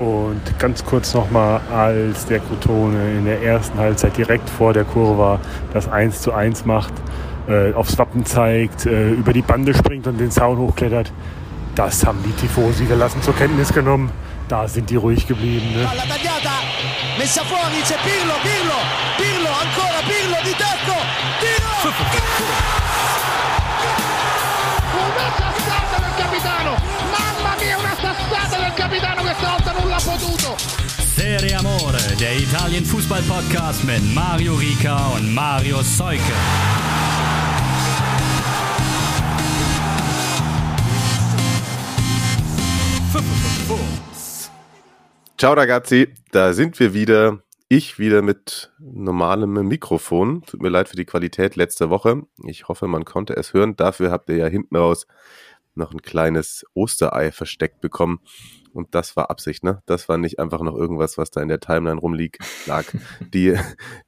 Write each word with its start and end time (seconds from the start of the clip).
Und 0.00 0.40
ganz 0.58 0.82
kurz 0.82 1.12
nochmal, 1.12 1.60
als 1.70 2.24
der 2.24 2.40
Crotone 2.40 3.18
in 3.18 3.26
der 3.26 3.42
ersten 3.42 3.78
Halbzeit 3.78 4.16
direkt 4.16 4.48
vor 4.48 4.72
der 4.72 4.84
Kurve 4.84 5.38
das 5.74 5.88
1 5.88 6.22
zu 6.22 6.32
1 6.32 6.64
macht, 6.64 6.94
äh, 7.46 7.74
aufs 7.74 7.98
Wappen 7.98 8.24
zeigt, 8.24 8.86
äh, 8.86 9.10
über 9.10 9.34
die 9.34 9.42
Bande 9.42 9.74
springt 9.74 10.06
und 10.06 10.18
den 10.18 10.30
Zaun 10.30 10.56
hochklettert, 10.56 11.12
das 11.74 12.06
haben 12.06 12.18
die 12.24 12.32
Tifosi 12.32 12.86
gelassen 12.86 13.20
zur 13.22 13.36
Kenntnis 13.36 13.74
genommen. 13.74 14.10
Da 14.48 14.66
sind 14.66 14.88
die 14.88 14.96
ruhig 14.96 15.26
geblieben. 15.26 15.66
Ne? 15.74 15.86
Messa 17.18 17.42
fuori, 17.44 17.82
c'è 17.82 17.96
Pirlo, 18.02 18.34
Pirlo, 18.42 18.78
Pirlo, 19.18 19.48
ancora 19.48 20.00
Pirlo 20.08 20.36
di 20.42 20.54
tacco, 20.56 20.96
tiro! 21.38 21.92
Una 24.96 25.28
sassata 25.36 25.96
del 26.00 26.14
capitano, 26.16 26.99
sassata 28.00 28.62
del 28.62 28.74
capitano 28.74 29.22
questa 29.22 29.48
volta 29.48 29.72
non 29.72 29.88
l'ha 29.88 30.00
potuto! 30.02 30.56
Serie 31.14 31.54
Amore, 31.54 31.98
der 32.18 32.36
Italien 32.36 32.84
Fußball 32.84 33.22
Podcast 33.22 33.84
mit 33.84 34.02
Mario 34.14 34.54
Rica 34.54 35.08
und 35.14 35.34
Mario 35.34 35.82
Seuke. 35.82 36.32
Ciao 45.36 45.54
ragazzi, 45.54 46.08
da 46.32 46.52
sind 46.52 46.78
wir 46.80 46.94
wieder. 46.94 47.42
Ich 47.68 47.98
wieder 47.98 48.20
mit 48.20 48.72
normalem 48.78 49.52
Mikrofon. 49.68 50.42
Tut 50.42 50.60
mir 50.60 50.70
leid 50.70 50.88
für 50.88 50.96
die 50.96 51.04
Qualität 51.04 51.54
letzte 51.54 51.88
Woche. 51.88 52.22
Ich 52.44 52.66
hoffe, 52.66 52.88
man 52.88 53.04
konnte 53.04 53.36
es 53.36 53.54
hören. 53.54 53.76
Dafür 53.76 54.10
habt 54.10 54.28
ihr 54.28 54.36
ja 54.36 54.46
hinten 54.46 54.76
raus 54.76 55.06
noch 55.80 55.92
ein 55.92 56.02
kleines 56.02 56.64
Osterei 56.74 57.32
versteckt 57.32 57.80
bekommen. 57.80 58.20
Und 58.72 58.94
das 58.94 59.16
war 59.16 59.30
Absicht, 59.30 59.64
ne? 59.64 59.82
Das 59.86 60.08
war 60.08 60.16
nicht 60.16 60.38
einfach 60.38 60.60
noch 60.60 60.76
irgendwas, 60.76 61.18
was 61.18 61.30
da 61.30 61.42
in 61.42 61.48
der 61.48 61.60
Timeline 61.60 62.00
rumliegt, 62.00 62.38
lag. 62.66 62.84
Die, 63.34 63.56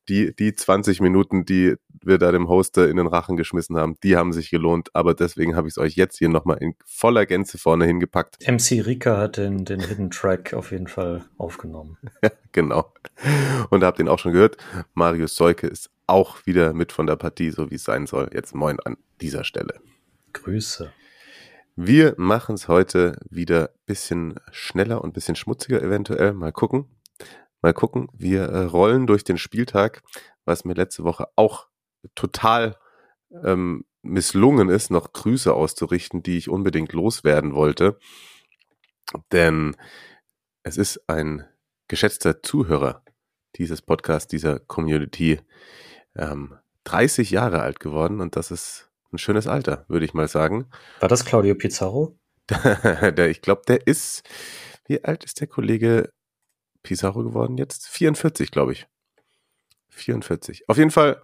die, 0.08 0.34
die 0.34 0.54
20 0.54 1.00
Minuten, 1.00 1.44
die 1.44 1.74
wir 2.04 2.18
da 2.18 2.32
dem 2.32 2.48
Hoster 2.48 2.88
in 2.88 2.96
den 2.96 3.06
Rachen 3.06 3.36
geschmissen 3.36 3.76
haben, 3.76 3.96
die 4.02 4.16
haben 4.16 4.32
sich 4.32 4.50
gelohnt. 4.50 4.90
Aber 4.94 5.14
deswegen 5.14 5.54
habe 5.54 5.68
ich 5.68 5.74
es 5.74 5.78
euch 5.78 5.94
jetzt 5.94 6.18
hier 6.18 6.28
nochmal 6.28 6.58
in 6.60 6.74
voller 6.84 7.26
Gänze 7.26 7.58
vorne 7.58 7.84
hingepackt. 7.86 8.36
MC 8.46 8.84
Rika 8.84 9.16
hat 9.16 9.36
den, 9.36 9.64
den 9.64 9.80
Hidden 9.80 10.10
Track 10.10 10.54
auf 10.54 10.72
jeden 10.72 10.88
Fall 10.88 11.24
aufgenommen. 11.38 11.98
genau. 12.52 12.92
Und 13.70 13.84
habt 13.84 14.00
ihn 14.00 14.08
auch 14.08 14.18
schon 14.18 14.32
gehört. 14.32 14.56
Marius 14.94 15.36
Seuke 15.36 15.66
ist 15.66 15.90
auch 16.06 16.44
wieder 16.46 16.72
mit 16.72 16.92
von 16.92 17.06
der 17.06 17.16
Partie, 17.16 17.50
so 17.50 17.70
wie 17.70 17.76
es 17.76 17.84
sein 17.84 18.06
soll. 18.06 18.28
Jetzt 18.32 18.54
moin 18.54 18.78
an 18.80 18.96
dieser 19.20 19.44
Stelle. 19.44 19.80
Grüße. 20.32 20.92
Wir 21.74 22.14
machen 22.18 22.54
es 22.54 22.68
heute 22.68 23.18
wieder 23.30 23.70
bisschen 23.86 24.38
schneller 24.50 25.02
und 25.02 25.14
bisschen 25.14 25.36
schmutziger 25.36 25.82
eventuell. 25.82 26.34
Mal 26.34 26.52
gucken. 26.52 26.84
Mal 27.62 27.72
gucken. 27.72 28.08
Wir 28.12 28.42
äh, 28.42 28.64
rollen 28.64 29.06
durch 29.06 29.24
den 29.24 29.38
Spieltag, 29.38 30.02
was 30.44 30.66
mir 30.66 30.74
letzte 30.74 31.04
Woche 31.04 31.28
auch 31.34 31.68
total 32.14 32.76
ähm, 33.42 33.86
misslungen 34.02 34.68
ist, 34.68 34.90
noch 34.90 35.14
Grüße 35.14 35.54
auszurichten, 35.54 36.22
die 36.22 36.36
ich 36.36 36.50
unbedingt 36.50 36.92
loswerden 36.92 37.54
wollte. 37.54 37.98
Denn 39.30 39.74
es 40.62 40.76
ist 40.76 41.08
ein 41.08 41.46
geschätzter 41.88 42.42
Zuhörer 42.42 43.02
dieses 43.56 43.80
Podcasts, 43.80 44.28
dieser 44.28 44.58
Community, 44.58 45.40
ähm, 46.16 46.58
30 46.84 47.30
Jahre 47.30 47.62
alt 47.62 47.80
geworden 47.80 48.20
und 48.20 48.36
das 48.36 48.50
ist 48.50 48.91
ein 49.12 49.18
schönes 49.18 49.46
Alter, 49.46 49.84
würde 49.88 50.04
ich 50.04 50.14
mal 50.14 50.28
sagen. 50.28 50.66
War 51.00 51.08
das 51.08 51.24
Claudio 51.24 51.54
Pizarro? 51.54 52.16
der, 52.48 53.28
ich 53.28 53.42
glaube, 53.42 53.62
der 53.66 53.86
ist, 53.86 54.22
wie 54.86 55.04
alt 55.04 55.24
ist 55.24 55.40
der 55.40 55.46
Kollege 55.46 56.10
Pizarro 56.82 57.22
geworden 57.22 57.58
jetzt? 57.58 57.88
44, 57.88 58.50
glaube 58.50 58.72
ich. 58.72 58.86
44. 59.90 60.68
Auf 60.68 60.78
jeden 60.78 60.90
Fall, 60.90 61.22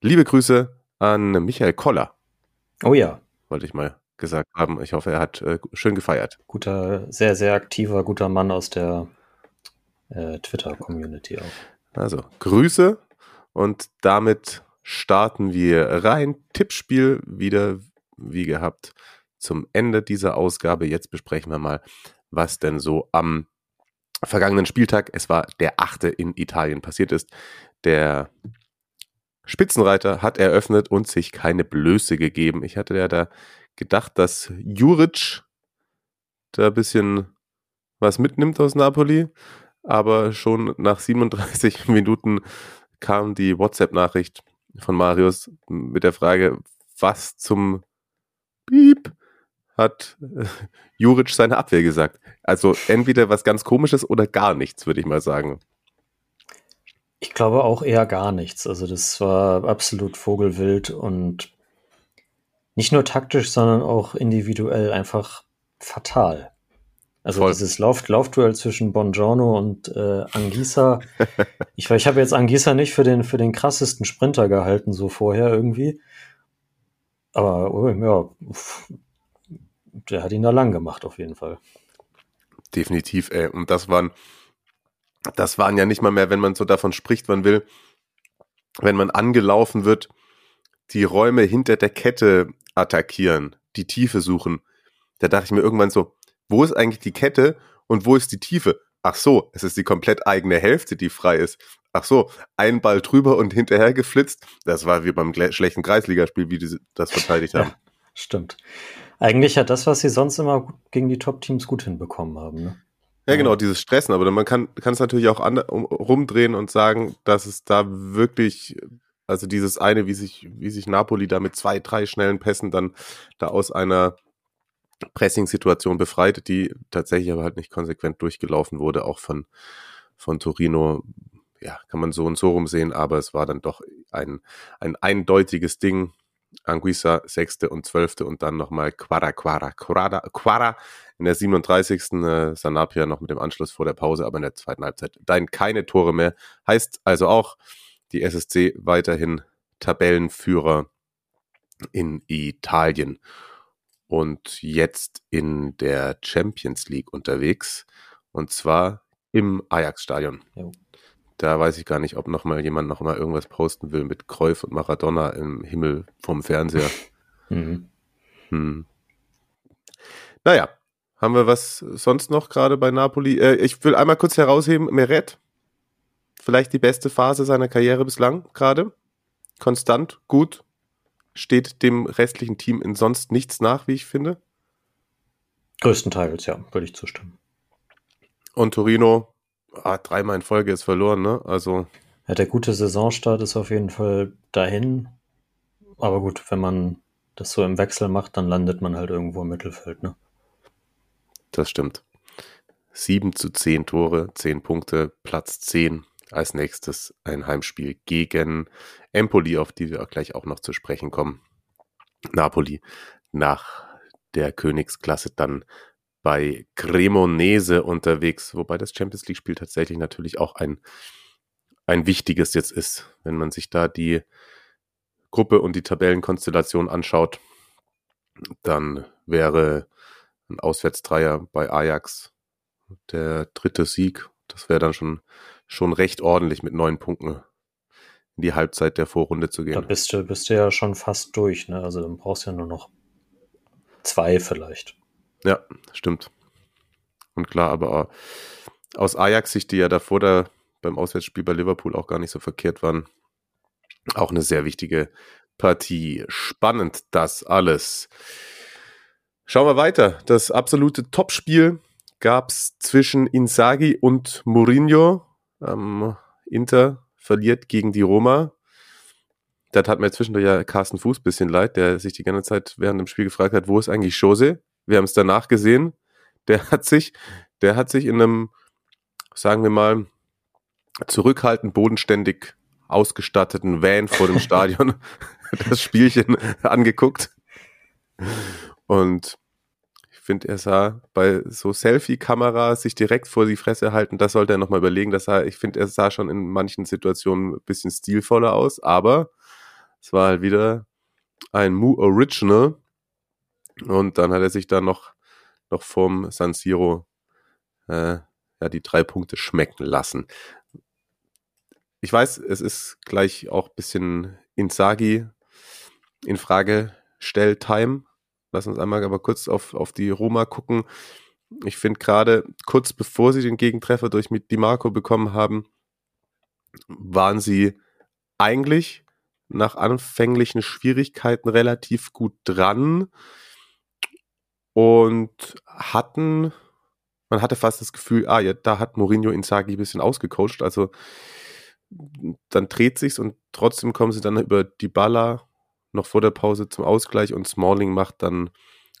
liebe 0.00 0.24
Grüße 0.24 0.74
an 0.98 1.32
Michael 1.44 1.72
Koller. 1.72 2.14
Oh 2.82 2.94
ja. 2.94 3.20
Wollte 3.48 3.66
ich 3.66 3.74
mal 3.74 3.96
gesagt 4.16 4.48
haben. 4.54 4.80
Ich 4.82 4.92
hoffe, 4.92 5.12
er 5.12 5.20
hat 5.20 5.42
äh, 5.42 5.58
schön 5.72 5.94
gefeiert. 5.94 6.38
Guter, 6.46 7.10
sehr, 7.12 7.34
sehr 7.34 7.54
aktiver, 7.54 8.04
guter 8.04 8.28
Mann 8.28 8.50
aus 8.50 8.70
der 8.70 9.08
äh, 10.08 10.38
Twitter-Community 10.38 11.38
auch. 11.38 11.98
Also, 11.98 12.24
Grüße 12.38 12.98
und 13.52 13.88
damit 14.00 14.62
starten 14.84 15.52
wir 15.52 16.04
rein. 16.04 16.36
Tippspiel 16.52 17.20
wieder 17.26 17.80
wie 18.16 18.44
gehabt 18.44 18.94
zum 19.38 19.66
Ende 19.72 20.02
dieser 20.02 20.36
Ausgabe. 20.36 20.86
Jetzt 20.86 21.10
besprechen 21.10 21.50
wir 21.50 21.58
mal, 21.58 21.82
was 22.30 22.58
denn 22.58 22.78
so 22.78 23.08
am 23.10 23.46
vergangenen 24.22 24.66
Spieltag, 24.66 25.10
es 25.12 25.28
war 25.28 25.46
der 25.58 25.74
achte 25.78 26.08
in 26.08 26.34
Italien 26.36 26.80
passiert 26.80 27.12
ist. 27.12 27.30
Der 27.82 28.30
Spitzenreiter 29.44 30.22
hat 30.22 30.38
eröffnet 30.38 30.90
und 30.90 31.08
sich 31.08 31.32
keine 31.32 31.64
Blöße 31.64 32.16
gegeben. 32.16 32.62
Ich 32.62 32.76
hatte 32.76 32.96
ja 32.96 33.08
da 33.08 33.28
gedacht, 33.76 34.18
dass 34.18 34.52
Juric 34.58 35.42
da 36.52 36.68
ein 36.68 36.74
bisschen 36.74 37.26
was 37.98 38.18
mitnimmt 38.18 38.60
aus 38.60 38.74
Napoli, 38.74 39.28
aber 39.82 40.32
schon 40.32 40.74
nach 40.78 41.00
37 41.00 41.88
Minuten 41.88 42.40
kam 43.00 43.34
die 43.34 43.58
WhatsApp-Nachricht, 43.58 44.42
von 44.78 44.94
Marius 44.94 45.50
mit 45.68 46.04
der 46.04 46.12
Frage, 46.12 46.58
was 46.98 47.36
zum 47.36 47.82
Piep 48.66 49.12
hat 49.76 50.16
äh, 50.22 50.44
Juric 50.96 51.30
seine 51.30 51.56
Abwehr 51.56 51.82
gesagt. 51.82 52.20
Also 52.42 52.74
entweder 52.88 53.28
was 53.28 53.44
ganz 53.44 53.64
komisches 53.64 54.08
oder 54.08 54.26
gar 54.26 54.54
nichts, 54.54 54.86
würde 54.86 55.00
ich 55.00 55.06
mal 55.06 55.20
sagen. 55.20 55.60
Ich 57.20 57.34
glaube 57.34 57.64
auch 57.64 57.82
eher 57.82 58.06
gar 58.06 58.32
nichts. 58.32 58.66
Also 58.66 58.86
das 58.86 59.20
war 59.20 59.64
absolut 59.64 60.16
vogelwild 60.16 60.90
und 60.90 61.52
nicht 62.74 62.92
nur 62.92 63.04
taktisch, 63.04 63.50
sondern 63.50 63.82
auch 63.82 64.14
individuell 64.14 64.92
einfach 64.92 65.44
fatal. 65.78 66.53
Also 67.24 67.40
Voll. 67.40 67.52
dieses 67.52 67.78
Lauf 67.78 68.06
Laufduell 68.06 68.54
zwischen 68.54 68.92
Bongiorno 68.92 69.56
und 69.56 69.88
äh, 69.88 70.24
Angisa. 70.32 71.00
ich 71.74 71.90
ich 71.90 72.06
habe 72.06 72.20
jetzt 72.20 72.34
Angisa 72.34 72.74
nicht 72.74 72.92
für 72.92 73.02
den, 73.02 73.24
für 73.24 73.38
den 73.38 73.50
krassesten 73.50 74.04
Sprinter 74.04 74.48
gehalten, 74.48 74.92
so 74.92 75.08
vorher 75.08 75.48
irgendwie. 75.48 76.00
Aber 77.32 77.72
oh, 77.72 77.88
ja, 77.88 78.28
der 80.10 80.22
hat 80.22 80.32
ihn 80.32 80.42
da 80.42 80.50
lang 80.50 80.70
gemacht, 80.70 81.06
auf 81.06 81.18
jeden 81.18 81.34
Fall. 81.34 81.58
Definitiv, 82.76 83.30
ey. 83.30 83.48
Und 83.48 83.70
das 83.70 83.88
waren, 83.88 84.10
das 85.34 85.56
waren 85.56 85.78
ja 85.78 85.86
nicht 85.86 86.02
mal 86.02 86.12
mehr, 86.12 86.28
wenn 86.28 86.40
man 86.40 86.54
so 86.54 86.66
davon 86.66 86.92
spricht, 86.92 87.28
man 87.28 87.42
will, 87.42 87.64
wenn 88.80 88.96
man 88.96 89.10
angelaufen 89.10 89.86
wird, 89.86 90.10
die 90.90 91.04
Räume 91.04 91.42
hinter 91.42 91.76
der 91.78 91.88
Kette 91.88 92.48
attackieren, 92.74 93.56
die 93.76 93.86
Tiefe 93.86 94.20
suchen. 94.20 94.60
Da 95.20 95.28
dachte 95.28 95.46
ich 95.46 95.52
mir 95.52 95.60
irgendwann 95.60 95.90
so, 95.90 96.14
wo 96.48 96.64
ist 96.64 96.72
eigentlich 96.72 97.00
die 97.00 97.12
Kette 97.12 97.56
und 97.86 98.06
wo 98.06 98.16
ist 98.16 98.32
die 98.32 98.40
Tiefe? 98.40 98.80
Ach 99.02 99.14
so, 99.14 99.50
es 99.52 99.64
ist 99.64 99.76
die 99.76 99.84
komplett 99.84 100.26
eigene 100.26 100.58
Hälfte, 100.58 100.96
die 100.96 101.10
frei 101.10 101.36
ist. 101.36 101.58
Ach 101.92 102.04
so, 102.04 102.30
ein 102.56 102.80
Ball 102.80 103.00
drüber 103.00 103.36
und 103.36 103.52
hinterher 103.52 103.92
geflitzt. 103.92 104.46
Das 104.64 104.84
war 104.84 105.04
wie 105.04 105.12
beim 105.12 105.32
schlechten 105.34 105.82
Kreisligaspiel, 105.82 106.50
wie 106.50 106.58
die 106.58 106.78
das 106.94 107.12
verteidigt 107.12 107.54
haben. 107.54 107.68
Ja, 107.68 107.76
stimmt. 108.14 108.56
Eigentlich 109.18 109.58
hat 109.58 109.70
das, 109.70 109.86
was 109.86 110.00
sie 110.00 110.08
sonst 110.08 110.38
immer 110.38 110.74
gegen 110.90 111.08
die 111.08 111.18
Top-Teams 111.18 111.66
gut 111.66 111.84
hinbekommen 111.84 112.38
haben. 112.38 112.62
Ne? 112.62 112.76
Ja, 113.28 113.36
genau, 113.36 113.56
dieses 113.56 113.80
Stressen. 113.80 114.12
Aber 114.12 114.30
man 114.30 114.44
kann 114.44 114.68
es 114.74 114.98
natürlich 114.98 115.28
auch 115.28 115.40
an, 115.40 115.58
um, 115.58 115.84
rumdrehen 115.84 116.54
und 116.54 116.70
sagen, 116.70 117.14
dass 117.24 117.46
es 117.46 117.64
da 117.64 117.84
wirklich, 117.88 118.76
also 119.26 119.46
dieses 119.46 119.78
eine, 119.78 120.06
wie 120.06 120.14
sich, 120.14 120.48
wie 120.56 120.70
sich 120.70 120.86
Napoli 120.86 121.26
da 121.26 121.40
mit 121.40 121.56
zwei, 121.56 121.78
drei 121.78 122.06
schnellen 122.06 122.38
Pässen 122.38 122.70
dann 122.70 122.92
da 123.38 123.46
aus 123.46 123.70
einer 123.70 124.16
Pressing-Situation 125.14 125.98
befreit, 125.98 126.48
die 126.48 126.74
tatsächlich 126.90 127.32
aber 127.32 127.44
halt 127.44 127.56
nicht 127.56 127.70
konsequent 127.70 128.20
durchgelaufen 128.22 128.78
wurde, 128.78 129.04
auch 129.04 129.18
von, 129.18 129.46
von 130.16 130.38
Torino. 130.38 131.04
Ja, 131.60 131.78
kann 131.88 132.00
man 132.00 132.12
so 132.12 132.26
und 132.26 132.36
so 132.36 132.50
rumsehen, 132.50 132.92
aber 132.92 133.18
es 133.18 133.32
war 133.32 133.46
dann 133.46 133.62
doch 133.62 133.80
ein, 134.10 134.40
ein 134.80 134.96
eindeutiges 134.96 135.78
Ding. 135.78 136.12
Anguissa 136.62 137.20
sechste 137.26 137.68
und 137.68 137.84
zwölfte 137.84 138.24
und 138.24 138.42
dann 138.42 138.56
nochmal 138.56 138.92
Quara, 138.92 139.32
Quara, 139.32 139.72
Quara, 139.72 140.20
Quara 140.32 140.76
in 141.18 141.24
der 141.24 141.34
37. 141.34 142.12
Äh, 142.12 142.54
Sanapia 142.54 143.06
noch 143.06 143.20
mit 143.20 143.30
dem 143.30 143.38
Anschluss 143.38 143.72
vor 143.72 143.86
der 143.86 143.94
Pause, 143.94 144.24
aber 144.24 144.36
in 144.36 144.42
der 144.42 144.54
zweiten 144.54 144.84
Halbzeit 144.84 145.18
dann 145.20 145.46
keine 145.46 145.84
Tore 145.86 146.14
mehr. 146.14 146.34
Heißt 146.66 147.00
also 147.02 147.28
auch, 147.28 147.56
die 148.12 148.22
SSC 148.22 148.74
weiterhin 148.76 149.42
Tabellenführer 149.80 150.86
in 151.92 152.22
Italien 152.28 153.18
und 154.14 154.62
jetzt 154.62 155.24
in 155.30 155.76
der 155.78 156.18
Champions 156.22 156.88
League 156.88 157.12
unterwegs 157.12 157.84
und 158.30 158.52
zwar 158.52 159.02
im 159.32 159.64
Ajax-Stadion. 159.68 160.40
Da 161.36 161.58
weiß 161.58 161.78
ich 161.78 161.84
gar 161.84 161.98
nicht, 161.98 162.16
ob 162.16 162.28
noch 162.28 162.44
mal 162.44 162.62
jemand 162.62 162.86
noch 162.88 163.00
mal 163.00 163.16
irgendwas 163.16 163.48
posten 163.48 163.90
will 163.90 164.04
mit 164.04 164.28
Cruyff 164.28 164.62
und 164.62 164.72
Maradona 164.72 165.30
im 165.30 165.64
Himmel 165.64 166.06
vom 166.22 166.44
Fernseher. 166.44 166.88
mhm. 167.48 167.88
hm. 168.50 168.86
Naja, 170.44 170.68
Haben 171.16 171.34
wir 171.34 171.46
was 171.46 171.78
sonst 171.78 172.30
noch 172.30 172.48
gerade 172.50 172.76
bei 172.76 172.90
Napoli? 172.90 173.38
Äh, 173.38 173.56
ich 173.56 173.82
will 173.82 173.96
einmal 173.96 174.16
kurz 174.16 174.36
herausheben, 174.36 174.86
Meret. 174.94 175.38
Vielleicht 176.40 176.72
die 176.72 176.78
beste 176.78 177.10
Phase 177.10 177.44
seiner 177.44 177.68
Karriere 177.68 178.04
bislang 178.04 178.46
gerade. 178.52 178.92
Konstant, 179.58 180.20
gut. 180.28 180.63
Steht 181.34 181.82
dem 181.82 182.06
restlichen 182.06 182.58
Team 182.58 182.80
in 182.80 182.94
sonst 182.94 183.32
nichts 183.32 183.60
nach, 183.60 183.88
wie 183.88 183.94
ich 183.94 184.06
finde. 184.06 184.40
Größtenteils, 185.80 186.46
ja, 186.46 186.64
würde 186.72 186.86
ich 186.86 186.94
zustimmen. 186.94 187.38
Und 188.54 188.74
Torino, 188.74 189.34
ah, 189.72 189.98
dreimal 189.98 190.36
in 190.36 190.42
Folge 190.42 190.72
ist 190.72 190.84
verloren, 190.84 191.22
ne? 191.22 191.42
Also. 191.44 191.86
Ja, 192.28 192.34
der 192.34 192.46
gute 192.46 192.72
Saisonstart 192.72 193.42
ist 193.42 193.56
auf 193.56 193.70
jeden 193.70 193.90
Fall 193.90 194.32
dahin. 194.52 195.08
Aber 195.98 196.20
gut, 196.20 196.50
wenn 196.50 196.60
man 196.60 197.02
das 197.34 197.52
so 197.52 197.64
im 197.64 197.78
Wechsel 197.78 198.08
macht, 198.08 198.36
dann 198.36 198.48
landet 198.48 198.80
man 198.80 198.96
halt 198.96 199.10
irgendwo 199.10 199.42
im 199.42 199.48
Mittelfeld, 199.48 200.02
ne? 200.02 200.14
Das 201.50 201.68
stimmt. 201.68 202.04
7 202.92 203.34
zu 203.34 203.50
10 203.50 203.86
Tore, 203.86 204.28
10 204.34 204.62
Punkte, 204.62 205.12
Platz 205.24 205.60
10. 205.60 206.04
Als 206.30 206.54
nächstes 206.54 207.14
ein 207.24 207.46
Heimspiel 207.46 208.00
gegen 208.06 208.68
Empoli, 209.12 209.58
auf 209.58 209.72
die 209.72 209.90
wir 209.90 210.04
gleich 210.06 210.34
auch 210.34 210.46
noch 210.46 210.60
zu 210.60 210.72
sprechen 210.72 211.10
kommen. 211.10 211.42
Napoli 212.32 212.80
nach 213.32 213.84
der 214.34 214.52
Königsklasse 214.52 215.30
dann 215.34 215.64
bei 216.22 216.66
Cremonese 216.74 217.82
unterwegs, 217.82 218.54
wobei 218.54 218.78
das 218.78 218.92
Champions 218.92 219.26
League-Spiel 219.28 219.54
tatsächlich 219.54 219.98
natürlich 219.98 220.38
auch 220.38 220.54
ein, 220.54 220.80
ein 221.86 222.06
wichtiges 222.06 222.54
jetzt 222.54 222.72
ist, 222.72 223.14
wenn 223.22 223.36
man 223.36 223.50
sich 223.50 223.68
da 223.68 223.88
die 223.88 224.22
Gruppe 225.30 225.60
und 225.60 225.76
die 225.76 225.82
Tabellenkonstellation 225.82 226.88
anschaut, 226.88 227.40
dann 228.62 229.04
wäre 229.26 229.88
ein 230.48 230.60
Auswärtsdreier 230.60 231.46
bei 231.52 231.70
Ajax 231.70 232.32
der 233.12 233.46
dritte 233.46 233.84
Sieg. 233.84 234.28
Das 234.48 234.68
wäre 234.68 234.78
dann 234.78 234.94
schon, 234.94 235.20
schon 235.74 235.92
recht 235.92 236.20
ordentlich 236.20 236.62
mit 236.62 236.72
neun 236.72 236.98
Punkten 236.98 237.42
in 238.36 238.42
die 238.42 238.54
Halbzeit 238.54 238.98
der 238.98 239.06
Vorrunde 239.06 239.50
zu 239.50 239.64
gehen. 239.64 239.74
Da 239.74 239.80
bist 239.80 240.12
du, 240.12 240.24
bist 240.24 240.48
du 240.48 240.54
ja 240.54 240.70
schon 240.70 240.94
fast 240.94 241.36
durch, 241.36 241.68
ne? 241.68 241.82
Also 241.82 242.00
dann 242.00 242.16
brauchst 242.16 242.46
du 242.46 242.50
ja 242.50 242.56
nur 242.56 242.66
noch 242.66 242.88
zwei 244.02 244.40
vielleicht. 244.40 244.96
Ja, 245.44 245.60
stimmt. 245.92 246.30
Und 247.34 247.48
klar, 247.50 247.70
aber 247.70 248.08
aus 248.96 249.16
Ajax-Sicht, 249.16 249.70
die 249.72 249.76
ja 249.78 249.88
davor 249.88 250.20
da 250.20 250.44
beim 250.82 250.98
Auswärtsspiel 250.98 251.44
bei 251.44 251.52
Liverpool 251.52 251.96
auch 251.96 252.06
gar 252.06 252.18
nicht 252.18 252.30
so 252.30 252.38
verkehrt 252.38 252.82
waren, 252.82 253.06
auch 254.14 254.30
eine 254.30 254.42
sehr 254.42 254.64
wichtige 254.64 255.10
Partie. 255.58 256.24
Spannend 256.28 257.04
das 257.10 257.42
alles. 257.42 258.08
Schauen 259.46 259.66
wir 259.66 259.76
weiter. 259.76 260.18
Das 260.26 260.50
absolute 260.50 261.10
Topspiel 261.10 261.80
gab 262.20 262.50
es 262.50 262.78
zwischen 262.78 263.26
Inzaghi 263.26 263.98
und 264.00 264.42
Mourinho. 264.44 265.22
Ähm, 265.62 266.16
Inter 266.46 267.06
verliert 267.16 267.68
gegen 267.68 267.92
die 267.92 268.02
Roma. 268.02 268.52
Das 269.72 269.88
hat 269.88 269.98
mir 269.98 270.10
zwischendurch 270.10 270.44
ja 270.44 270.62
Carsten 270.62 270.98
Fuß 270.98 271.18
ein 271.18 271.22
bisschen 271.24 271.48
leid, 271.48 271.76
der 271.76 271.98
sich 271.98 272.12
die 272.12 272.22
ganze 272.22 272.42
Zeit 272.42 272.74
während 272.78 273.00
dem 273.00 273.06
Spiel 273.06 273.24
gefragt 273.24 273.54
hat, 273.54 273.66
wo 273.66 273.78
ist 273.78 273.88
eigentlich 273.88 274.20
Jose? 274.20 274.62
Wir 274.86 274.98
haben 274.98 275.04
es 275.04 275.14
danach 275.14 275.48
gesehen. 275.48 275.94
Der 276.46 276.70
hat 276.70 276.84
sich, 276.84 277.12
der 277.62 277.74
hat 277.74 277.90
sich 277.90 278.04
in 278.04 278.20
einem, 278.20 278.50
sagen 279.34 279.62
wir 279.62 279.70
mal, 279.70 280.06
zurückhaltend, 281.06 281.74
bodenständig 281.74 282.54
ausgestatteten 282.86 283.82
Van 283.82 284.08
vor 284.08 284.26
dem 284.26 284.38
Stadion 284.40 284.94
das 285.68 285.80
Spielchen 285.80 286.36
angeguckt. 286.62 287.34
Und 288.86 289.38
finde, 290.24 290.48
er 290.48 290.58
sah 290.58 291.00
bei 291.12 291.42
so 291.46 291.72
Selfie-Kameras 291.72 292.82
sich 292.82 292.94
direkt 292.94 293.28
vor 293.28 293.46
die 293.46 293.56
Fresse 293.56 293.92
halten, 293.92 294.18
das 294.18 294.32
sollte 294.32 294.54
er 294.54 294.58
nochmal 294.58 294.78
überlegen. 294.78 295.10
Das 295.10 295.24
sah, 295.24 295.42
ich 295.42 295.56
finde, 295.56 295.80
er 295.80 295.86
sah 295.86 296.10
schon 296.10 296.28
in 296.30 296.48
manchen 296.48 296.84
Situationen 296.84 297.54
ein 297.54 297.60
bisschen 297.66 297.90
stilvoller 297.90 298.54
aus, 298.54 298.80
aber 298.80 299.30
es 300.00 300.12
war 300.12 300.28
halt 300.28 300.42
wieder 300.42 300.86
ein 301.52 301.74
Mu 301.74 301.94
Original. 301.98 302.76
Und 303.86 304.18
dann 304.18 304.32
hat 304.32 304.42
er 304.42 304.50
sich 304.50 304.66
da 304.66 304.80
noch, 304.80 305.14
noch 305.70 305.82
vom 305.82 306.30
San 306.30 306.54
Siro 306.54 307.06
äh, 307.88 308.18
ja, 308.60 308.68
die 308.70 308.82
drei 308.82 309.04
Punkte 309.04 309.36
schmecken 309.36 309.84
lassen. 309.84 310.26
Ich 312.00 312.12
weiß, 312.12 312.38
es 312.38 312.60
ist 312.60 312.98
gleich 313.04 313.48
auch 313.48 313.68
ein 313.68 313.74
bisschen 313.76 314.38
Insagi 314.54 315.26
in 316.24 316.36
Frage 316.36 316.94
Stelltime. 317.18 318.04
Lass 318.54 318.68
uns 318.68 318.78
einmal 318.78 319.02
aber 319.02 319.18
kurz 319.18 319.48
auf, 319.48 319.74
auf 319.74 319.92
die 319.92 320.10
Roma 320.10 320.44
gucken. 320.44 320.84
Ich 321.64 321.76
finde 321.76 321.98
gerade 321.98 322.44
kurz 322.66 322.92
bevor 322.92 323.32
sie 323.32 323.42
den 323.42 323.56
Gegentreffer 323.56 324.08
durch 324.08 324.30
mit 324.30 324.52
Di 324.52 324.56
Marco 324.56 324.92
bekommen 324.92 325.32
haben, 325.32 325.66
waren 326.86 327.40
sie 327.40 327.76
eigentlich 328.38 329.04
nach 329.48 329.74
anfänglichen 329.74 330.62
Schwierigkeiten 330.62 331.48
relativ 331.48 332.12
gut 332.12 332.34
dran 332.44 333.08
und 334.72 335.56
hatten, 335.66 336.52
man 337.30 337.42
hatte 337.42 337.56
fast 337.56 337.80
das 337.80 337.92
Gefühl, 337.92 338.28
ah 338.28 338.38
ja, 338.38 338.52
da 338.52 338.78
hat 338.78 338.96
Mourinho 338.96 339.30
Inzaghi 339.30 339.72
ein 339.72 339.78
bisschen 339.78 340.00
ausgecoacht, 340.00 340.62
also 340.62 340.92
dann 342.50 342.68
dreht 342.68 343.00
sich's 343.00 343.18
und 343.18 343.34
trotzdem 343.50 343.92
kommen 343.92 344.12
sie 344.12 344.20
dann 344.20 344.36
über 344.36 344.64
Baller 344.64 345.48
noch 345.94 346.06
vor 346.06 346.20
der 346.20 346.30
Pause 346.30 346.68
zum 346.68 346.84
Ausgleich 346.84 347.32
und 347.32 347.46
Smalling 347.46 347.92
macht 347.92 348.22
dann 348.22 348.50